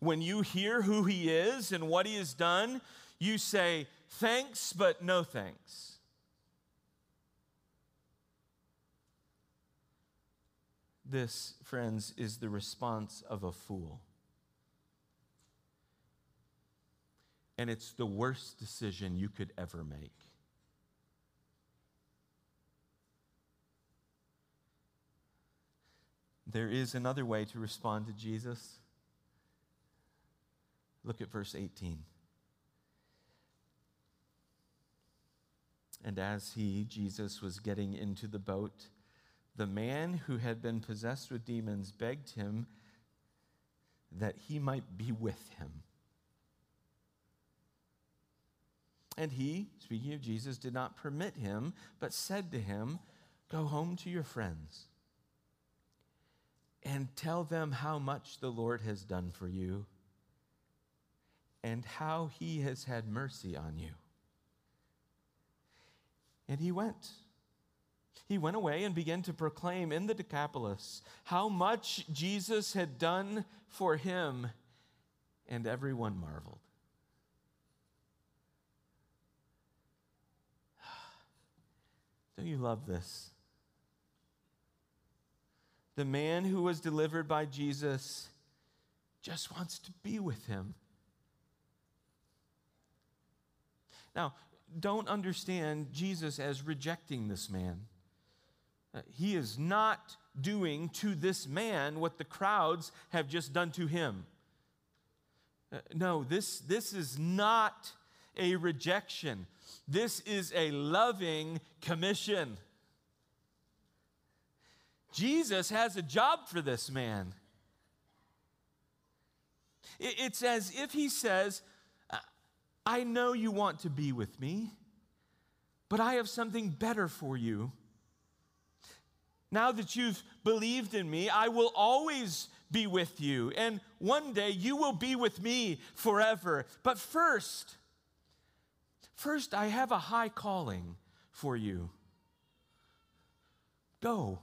When 0.00 0.20
you 0.20 0.40
hear 0.40 0.82
who 0.82 1.04
he 1.04 1.30
is 1.30 1.70
and 1.70 1.88
what 1.88 2.06
he 2.06 2.16
has 2.16 2.34
done, 2.34 2.80
you 3.18 3.38
say, 3.38 3.86
Thanks, 4.08 4.72
but 4.72 5.04
no 5.04 5.22
thanks. 5.22 5.91
This, 11.12 11.56
friends, 11.62 12.14
is 12.16 12.38
the 12.38 12.48
response 12.48 13.22
of 13.28 13.44
a 13.44 13.52
fool. 13.52 14.00
And 17.58 17.68
it's 17.68 17.92
the 17.92 18.06
worst 18.06 18.58
decision 18.58 19.14
you 19.14 19.28
could 19.28 19.52
ever 19.58 19.84
make. 19.84 20.14
There 26.46 26.70
is 26.70 26.94
another 26.94 27.26
way 27.26 27.44
to 27.44 27.58
respond 27.58 28.06
to 28.06 28.14
Jesus. 28.14 28.78
Look 31.04 31.20
at 31.20 31.30
verse 31.30 31.54
18. 31.54 31.98
And 36.02 36.18
as 36.18 36.52
he, 36.56 36.86
Jesus, 36.88 37.42
was 37.42 37.58
getting 37.58 37.92
into 37.92 38.26
the 38.26 38.38
boat, 38.38 38.86
the 39.56 39.66
man 39.66 40.14
who 40.26 40.38
had 40.38 40.62
been 40.62 40.80
possessed 40.80 41.30
with 41.30 41.44
demons 41.44 41.92
begged 41.92 42.30
him 42.30 42.66
that 44.18 44.36
he 44.48 44.58
might 44.58 44.96
be 44.96 45.12
with 45.12 45.50
him. 45.58 45.82
And 49.18 49.32
he, 49.32 49.68
speaking 49.78 50.14
of 50.14 50.20
Jesus, 50.20 50.56
did 50.56 50.72
not 50.72 50.96
permit 50.96 51.36
him, 51.36 51.74
but 52.00 52.12
said 52.12 52.50
to 52.52 52.58
him, 52.58 52.98
Go 53.50 53.64
home 53.64 53.96
to 53.96 54.10
your 54.10 54.22
friends 54.22 54.86
and 56.82 57.14
tell 57.14 57.44
them 57.44 57.72
how 57.72 57.98
much 57.98 58.38
the 58.38 58.50
Lord 58.50 58.80
has 58.80 59.02
done 59.02 59.30
for 59.30 59.46
you 59.46 59.86
and 61.62 61.84
how 61.84 62.30
he 62.38 62.62
has 62.62 62.84
had 62.84 63.06
mercy 63.06 63.56
on 63.56 63.78
you. 63.78 63.90
And 66.48 66.60
he 66.60 66.72
went. 66.72 67.10
He 68.28 68.38
went 68.38 68.56
away 68.56 68.84
and 68.84 68.94
began 68.94 69.22
to 69.22 69.32
proclaim 69.32 69.92
in 69.92 70.06
the 70.06 70.14
Decapolis 70.14 71.02
how 71.24 71.48
much 71.48 72.06
Jesus 72.12 72.72
had 72.72 72.98
done 72.98 73.44
for 73.68 73.96
him, 73.96 74.48
and 75.48 75.66
everyone 75.66 76.18
marveled. 76.18 76.60
Don't 82.36 82.46
you 82.46 82.56
love 82.56 82.86
this? 82.86 83.30
The 85.96 86.04
man 86.04 86.44
who 86.44 86.62
was 86.62 86.80
delivered 86.80 87.28
by 87.28 87.44
Jesus 87.44 88.28
just 89.20 89.54
wants 89.54 89.78
to 89.80 89.92
be 90.02 90.18
with 90.18 90.46
him. 90.46 90.74
Now, 94.16 94.34
don't 94.78 95.08
understand 95.08 95.92
Jesus 95.92 96.38
as 96.38 96.62
rejecting 96.62 97.28
this 97.28 97.50
man. 97.50 97.82
Uh, 98.94 99.00
he 99.10 99.36
is 99.36 99.58
not 99.58 100.16
doing 100.40 100.88
to 100.90 101.14
this 101.14 101.46
man 101.46 102.00
what 102.00 102.18
the 102.18 102.24
crowds 102.24 102.92
have 103.10 103.28
just 103.28 103.52
done 103.52 103.70
to 103.72 103.86
him. 103.86 104.26
Uh, 105.72 105.78
no, 105.94 106.24
this, 106.24 106.60
this 106.60 106.92
is 106.92 107.18
not 107.18 107.92
a 108.36 108.56
rejection. 108.56 109.46
This 109.88 110.20
is 110.20 110.52
a 110.54 110.70
loving 110.70 111.60
commission. 111.80 112.56
Jesus 115.12 115.70
has 115.70 115.96
a 115.96 116.02
job 116.02 116.48
for 116.48 116.60
this 116.60 116.90
man. 116.90 117.34
It's 120.00 120.42
as 120.42 120.72
if 120.74 120.92
he 120.92 121.08
says, 121.08 121.62
I 122.84 123.04
know 123.04 123.32
you 123.32 123.50
want 123.50 123.80
to 123.80 123.90
be 123.90 124.12
with 124.12 124.40
me, 124.40 124.72
but 125.88 126.00
I 126.00 126.14
have 126.14 126.28
something 126.28 126.70
better 126.70 127.06
for 127.06 127.36
you. 127.36 127.72
Now 129.52 129.70
that 129.70 129.94
you've 129.94 130.22
believed 130.42 130.94
in 130.94 131.08
me, 131.08 131.28
I 131.28 131.48
will 131.48 131.70
always 131.76 132.48
be 132.70 132.86
with 132.86 133.20
you, 133.20 133.52
and 133.54 133.80
one 133.98 134.32
day 134.32 134.48
you 134.48 134.76
will 134.76 134.94
be 134.94 135.14
with 135.14 135.42
me 135.42 135.78
forever. 135.94 136.64
But 136.82 136.98
first, 136.98 137.76
first, 139.14 139.52
I 139.52 139.66
have 139.66 139.92
a 139.92 139.98
high 139.98 140.30
calling 140.30 140.96
for 141.30 141.54
you. 141.54 141.90
Go 144.00 144.38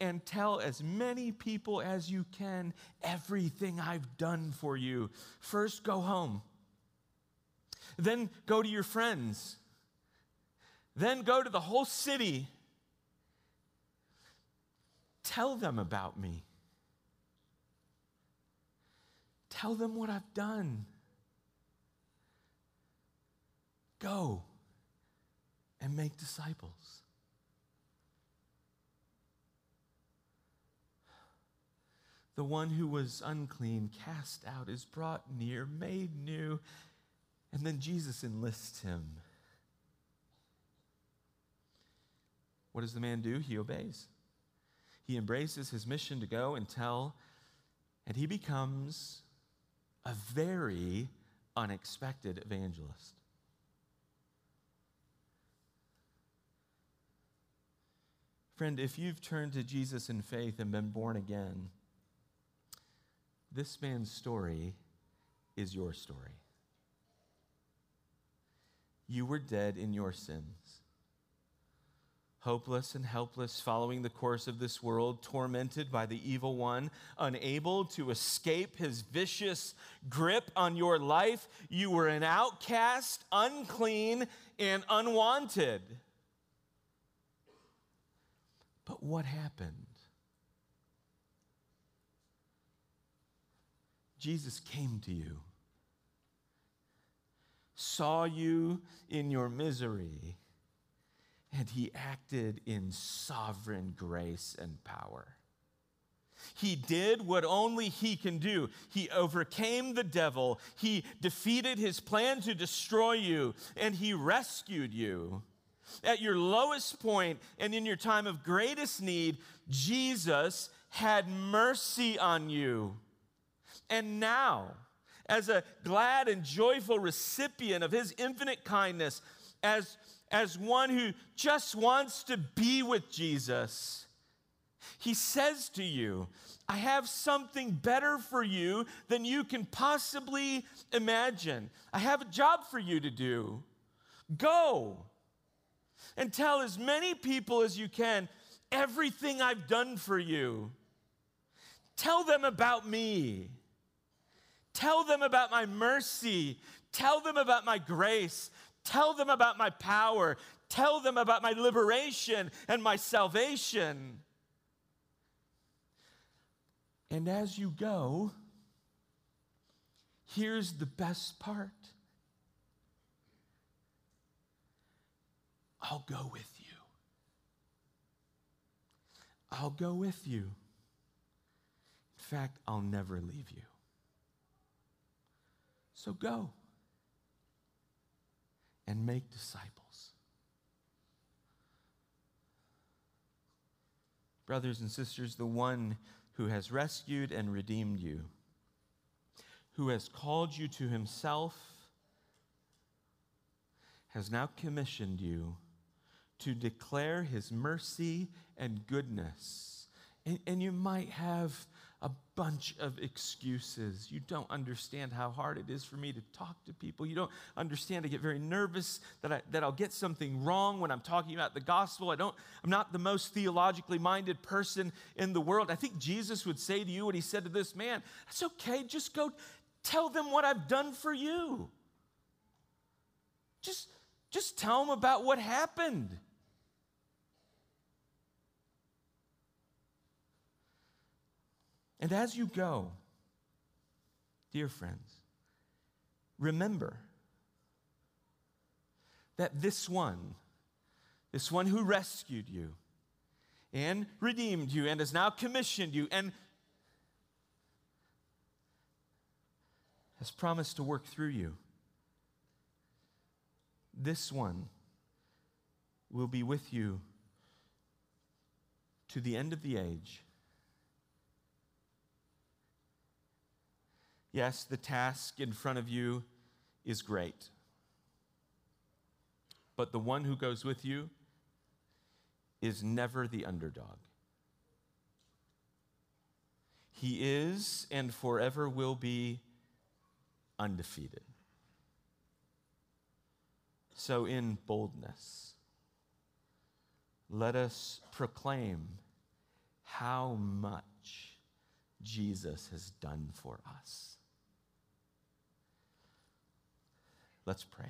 and 0.00 0.26
tell 0.26 0.58
as 0.58 0.82
many 0.82 1.30
people 1.30 1.80
as 1.80 2.10
you 2.10 2.24
can 2.36 2.74
everything 3.02 3.78
I've 3.78 4.16
done 4.16 4.52
for 4.58 4.76
you. 4.76 5.10
First, 5.38 5.84
go 5.84 6.00
home. 6.00 6.42
Then 7.96 8.28
go 8.46 8.60
to 8.60 8.68
your 8.68 8.82
friends. 8.82 9.56
Then 10.96 11.22
go 11.22 11.44
to 11.44 11.50
the 11.50 11.60
whole 11.60 11.84
city. 11.84 12.48
Tell 15.24 15.56
them 15.56 15.78
about 15.78 16.18
me. 16.18 16.44
Tell 19.50 19.74
them 19.74 19.94
what 19.96 20.10
I've 20.10 20.32
done. 20.34 20.86
Go 23.98 24.42
and 25.80 25.96
make 25.96 26.16
disciples. 26.16 27.02
The 32.36 32.44
one 32.44 32.70
who 32.70 32.86
was 32.86 33.20
unclean, 33.26 33.90
cast 34.04 34.44
out, 34.46 34.68
is 34.68 34.84
brought 34.84 35.24
near, 35.36 35.66
made 35.66 36.10
new, 36.24 36.60
and 37.52 37.62
then 37.62 37.80
Jesus 37.80 38.22
enlists 38.22 38.82
him. 38.82 39.16
What 42.70 42.82
does 42.82 42.94
the 42.94 43.00
man 43.00 43.22
do? 43.22 43.40
He 43.40 43.58
obeys. 43.58 44.06
He 45.08 45.16
embraces 45.16 45.70
his 45.70 45.86
mission 45.86 46.20
to 46.20 46.26
go 46.26 46.54
and 46.54 46.68
tell, 46.68 47.16
and 48.06 48.14
he 48.14 48.26
becomes 48.26 49.22
a 50.04 50.12
very 50.34 51.08
unexpected 51.56 52.42
evangelist. 52.44 53.14
Friend, 58.54 58.78
if 58.78 58.98
you've 58.98 59.22
turned 59.22 59.54
to 59.54 59.62
Jesus 59.62 60.10
in 60.10 60.20
faith 60.20 60.60
and 60.60 60.70
been 60.70 60.90
born 60.90 61.16
again, 61.16 61.70
this 63.50 63.80
man's 63.80 64.10
story 64.10 64.74
is 65.56 65.74
your 65.74 65.94
story. 65.94 66.36
You 69.06 69.24
were 69.24 69.38
dead 69.38 69.78
in 69.78 69.94
your 69.94 70.12
sins, 70.12 70.67
hopeless 72.48 72.94
and 72.94 73.04
helpless, 73.04 73.60
following 73.60 74.00
the 74.00 74.08
course 74.08 74.48
of 74.48 74.58
this 74.58 74.82
world, 74.82 75.22
tormented 75.22 75.92
by 75.92 76.06
the 76.06 76.18
evil 76.26 76.56
one, 76.56 76.90
unable 77.18 77.84
to 77.84 78.10
escape 78.10 78.78
his 78.78 79.02
vicious 79.02 79.74
grip 80.08 80.50
on 80.56 80.74
your 80.74 80.98
life. 80.98 81.46
You 81.68 81.90
were 81.90 82.08
an 82.08 82.22
outcast, 82.22 83.22
unclean, 83.30 84.26
and 84.58 84.82
unwanted. 84.88 85.82
But 88.86 89.02
what 89.02 89.26
happened? 89.26 89.74
Jesus 94.18 94.58
came 94.58 95.02
to 95.04 95.12
you 95.12 95.40
saw 97.74 98.24
you 98.24 98.80
in 99.08 99.30
your 99.30 99.48
misery, 99.48 100.36
and 101.56 101.70
he 101.70 101.90
acted 101.94 102.60
in 102.66 102.92
sovereign 102.92 103.94
grace 103.96 104.56
and 104.58 104.82
power. 104.84 105.36
He 106.54 106.76
did 106.76 107.26
what 107.26 107.44
only 107.44 107.88
he 107.88 108.16
can 108.16 108.38
do. 108.38 108.68
He 108.90 109.10
overcame 109.10 109.94
the 109.94 110.04
devil. 110.04 110.60
He 110.76 111.04
defeated 111.20 111.78
his 111.78 112.00
plan 112.00 112.40
to 112.42 112.54
destroy 112.54 113.14
you, 113.14 113.54
and 113.76 113.94
he 113.94 114.14
rescued 114.14 114.94
you. 114.94 115.42
At 116.04 116.20
your 116.20 116.36
lowest 116.36 117.00
point 117.00 117.40
and 117.58 117.74
in 117.74 117.86
your 117.86 117.96
time 117.96 118.26
of 118.26 118.44
greatest 118.44 119.02
need, 119.02 119.38
Jesus 119.68 120.70
had 120.90 121.28
mercy 121.28 122.18
on 122.18 122.50
you. 122.50 122.96
And 123.90 124.20
now, 124.20 124.74
as 125.28 125.48
a 125.48 125.64
glad 125.84 126.28
and 126.28 126.44
joyful 126.44 126.98
recipient 126.98 127.82
of 127.82 127.92
his 127.92 128.14
infinite 128.18 128.64
kindness, 128.64 129.22
as, 129.62 129.96
as 130.30 130.58
one 130.58 130.90
who 130.90 131.12
just 131.36 131.74
wants 131.74 132.24
to 132.24 132.36
be 132.36 132.82
with 132.82 133.10
Jesus, 133.10 134.06
he 134.98 135.14
says 135.14 135.68
to 135.70 135.82
you, 135.82 136.28
I 136.68 136.76
have 136.76 137.08
something 137.08 137.70
better 137.70 138.18
for 138.18 138.42
you 138.42 138.86
than 139.08 139.24
you 139.24 139.44
can 139.44 139.64
possibly 139.64 140.64
imagine. 140.92 141.70
I 141.92 141.98
have 141.98 142.22
a 142.22 142.26
job 142.26 142.60
for 142.70 142.78
you 142.78 143.00
to 143.00 143.10
do. 143.10 143.62
Go 144.36 144.98
and 146.16 146.32
tell 146.32 146.60
as 146.60 146.78
many 146.78 147.14
people 147.14 147.62
as 147.62 147.78
you 147.78 147.88
can 147.88 148.28
everything 148.70 149.40
I've 149.40 149.66
done 149.66 149.96
for 149.96 150.18
you. 150.18 150.70
Tell 151.96 152.24
them 152.24 152.44
about 152.44 152.86
me. 152.86 153.48
Tell 154.74 155.04
them 155.04 155.22
about 155.22 155.50
my 155.50 155.66
mercy. 155.66 156.58
Tell 156.92 157.20
them 157.20 157.36
about 157.36 157.64
my 157.64 157.78
grace. 157.78 158.50
Tell 158.88 159.12
them 159.12 159.28
about 159.28 159.58
my 159.58 159.68
power. 159.68 160.38
Tell 160.70 161.00
them 161.00 161.18
about 161.18 161.42
my 161.42 161.52
liberation 161.52 162.50
and 162.68 162.82
my 162.82 162.96
salvation. 162.96 164.20
And 167.10 167.28
as 167.28 167.58
you 167.58 167.70
go, 167.78 168.32
here's 170.34 170.72
the 170.72 170.86
best 170.86 171.38
part 171.38 171.68
I'll 175.82 176.06
go 176.08 176.30
with 176.32 176.50
you. 176.58 176.76
I'll 179.52 179.68
go 179.68 179.92
with 179.92 180.26
you. 180.26 180.44
In 180.44 182.24
fact, 182.38 182.58
I'll 182.66 182.80
never 182.80 183.20
leave 183.20 183.50
you. 183.50 183.62
So 185.94 186.14
go 186.14 186.52
and 188.88 189.04
make 189.04 189.30
disciples. 189.30 190.14
Brothers 194.46 194.80
and 194.80 194.90
sisters, 194.90 195.34
the 195.34 195.44
one 195.44 195.98
who 196.32 196.46
has 196.46 196.72
rescued 196.72 197.30
and 197.30 197.52
redeemed 197.52 198.00
you, 198.00 198.24
who 199.72 199.90
has 199.90 200.08
called 200.08 200.56
you 200.56 200.68
to 200.68 200.88
himself, 200.88 201.54
has 204.14 204.30
now 204.30 204.48
commissioned 204.56 205.20
you 205.20 205.56
to 206.38 206.54
declare 206.54 207.24
his 207.24 207.52
mercy 207.52 208.30
and 208.56 208.86
goodness. 208.86 209.88
And, 210.24 210.38
and 210.46 210.62
you 210.62 210.72
might 210.72 211.10
have 211.10 211.66
a 212.00 212.10
bunch 212.36 212.76
of 212.78 212.98
excuses. 213.00 214.06
You 214.10 214.20
don't 214.20 214.48
understand 214.50 215.12
how 215.12 215.30
hard 215.30 215.58
it 215.58 215.68
is 215.68 215.84
for 215.84 215.96
me 215.96 216.12
to 216.12 216.20
talk 216.32 216.54
to 216.66 216.72
people. 216.72 217.06
You 217.06 217.16
don't 217.16 217.30
understand. 217.56 218.04
I 218.04 218.08
get 218.08 218.20
very 218.20 218.38
nervous 218.38 219.00
that, 219.22 219.32
I, 219.32 219.42
that 219.50 219.64
I'll 219.64 219.72
get 219.72 219.92
something 219.92 220.44
wrong 220.44 220.78
when 220.78 220.92
I'm 220.92 221.00
talking 221.00 221.34
about 221.34 221.54
the 221.54 221.60
gospel. 221.60 222.10
I 222.10 222.16
don't, 222.16 222.34
I'm 222.62 222.70
not 222.70 222.92
the 222.92 223.00
most 223.00 223.34
theologically 223.34 223.98
minded 223.98 224.42
person 224.42 224.92
in 225.16 225.32
the 225.32 225.40
world. 225.40 225.72
I 225.72 225.74
think 225.74 225.98
Jesus 225.98 226.46
would 226.46 226.60
say 226.60 226.84
to 226.84 226.90
you 226.90 227.04
what 227.04 227.16
he 227.16 227.20
said 227.20 227.42
to 227.44 227.50
this 227.50 227.74
man 227.74 228.02
That's 228.26 228.44
okay. 228.44 228.84
Just 228.84 229.12
go 229.14 229.32
tell 229.82 230.08
them 230.08 230.30
what 230.30 230.44
I've 230.44 230.68
done 230.68 230.92
for 230.92 231.12
you. 231.12 231.68
Just, 233.60 233.88
just 234.30 234.56
tell 234.56 234.84
them 234.84 234.96
about 234.96 235.24
what 235.24 235.40
happened. 235.40 236.16
And 242.00 242.12
as 242.12 242.36
you 242.36 242.46
go, 242.46 242.92
dear 244.52 244.68
friends, 244.68 245.10
remember 246.38 246.96
that 249.36 249.60
this 249.60 249.88
one, 249.88 250.34
this 251.32 251.50
one 251.50 251.66
who 251.66 251.82
rescued 251.82 252.48
you 252.48 252.74
and 253.72 254.06
redeemed 254.20 254.70
you 254.70 254.86
and 254.86 255.00
has 255.00 255.12
now 255.12 255.30
commissioned 255.30 255.94
you 255.94 256.08
and 256.10 256.32
has 260.18 260.30
promised 260.30 260.76
to 260.76 260.82
work 260.82 261.04
through 261.04 261.28
you. 261.28 261.56
This 263.96 264.32
one 264.32 264.68
will 266.10 266.28
be 266.28 266.42
with 266.42 266.72
you 266.72 267.00
to 269.08 269.20
the 269.20 269.36
end 269.36 269.52
of 269.52 269.62
the 269.62 269.76
age 269.76 270.22
Yes, 274.32 274.64
the 274.64 274.76
task 274.76 275.40
in 275.40 275.52
front 275.52 275.78
of 275.78 275.88
you 275.88 276.24
is 276.84 277.02
great. 277.02 277.48
But 279.76 279.92
the 279.92 279.98
one 279.98 280.24
who 280.24 280.36
goes 280.36 280.64
with 280.64 280.84
you 280.84 281.10
is 282.60 282.82
never 282.82 283.26
the 283.28 283.46
underdog. 283.46 283.98
He 286.90 287.20
is 287.22 287.86
and 287.90 288.12
forever 288.12 288.68
will 288.68 288.96
be 288.96 289.40
undefeated. 290.58 291.22
So, 293.94 294.26
in 294.26 294.58
boldness, 294.66 295.54
let 297.30 297.54
us 297.54 298.00
proclaim 298.12 298.88
how 299.84 300.34
much 300.34 301.38
Jesus 302.02 302.68
has 302.72 302.90
done 303.00 303.30
for 303.32 303.60
us. 303.80 304.17
Let's 307.48 307.64
pray. 307.64 307.86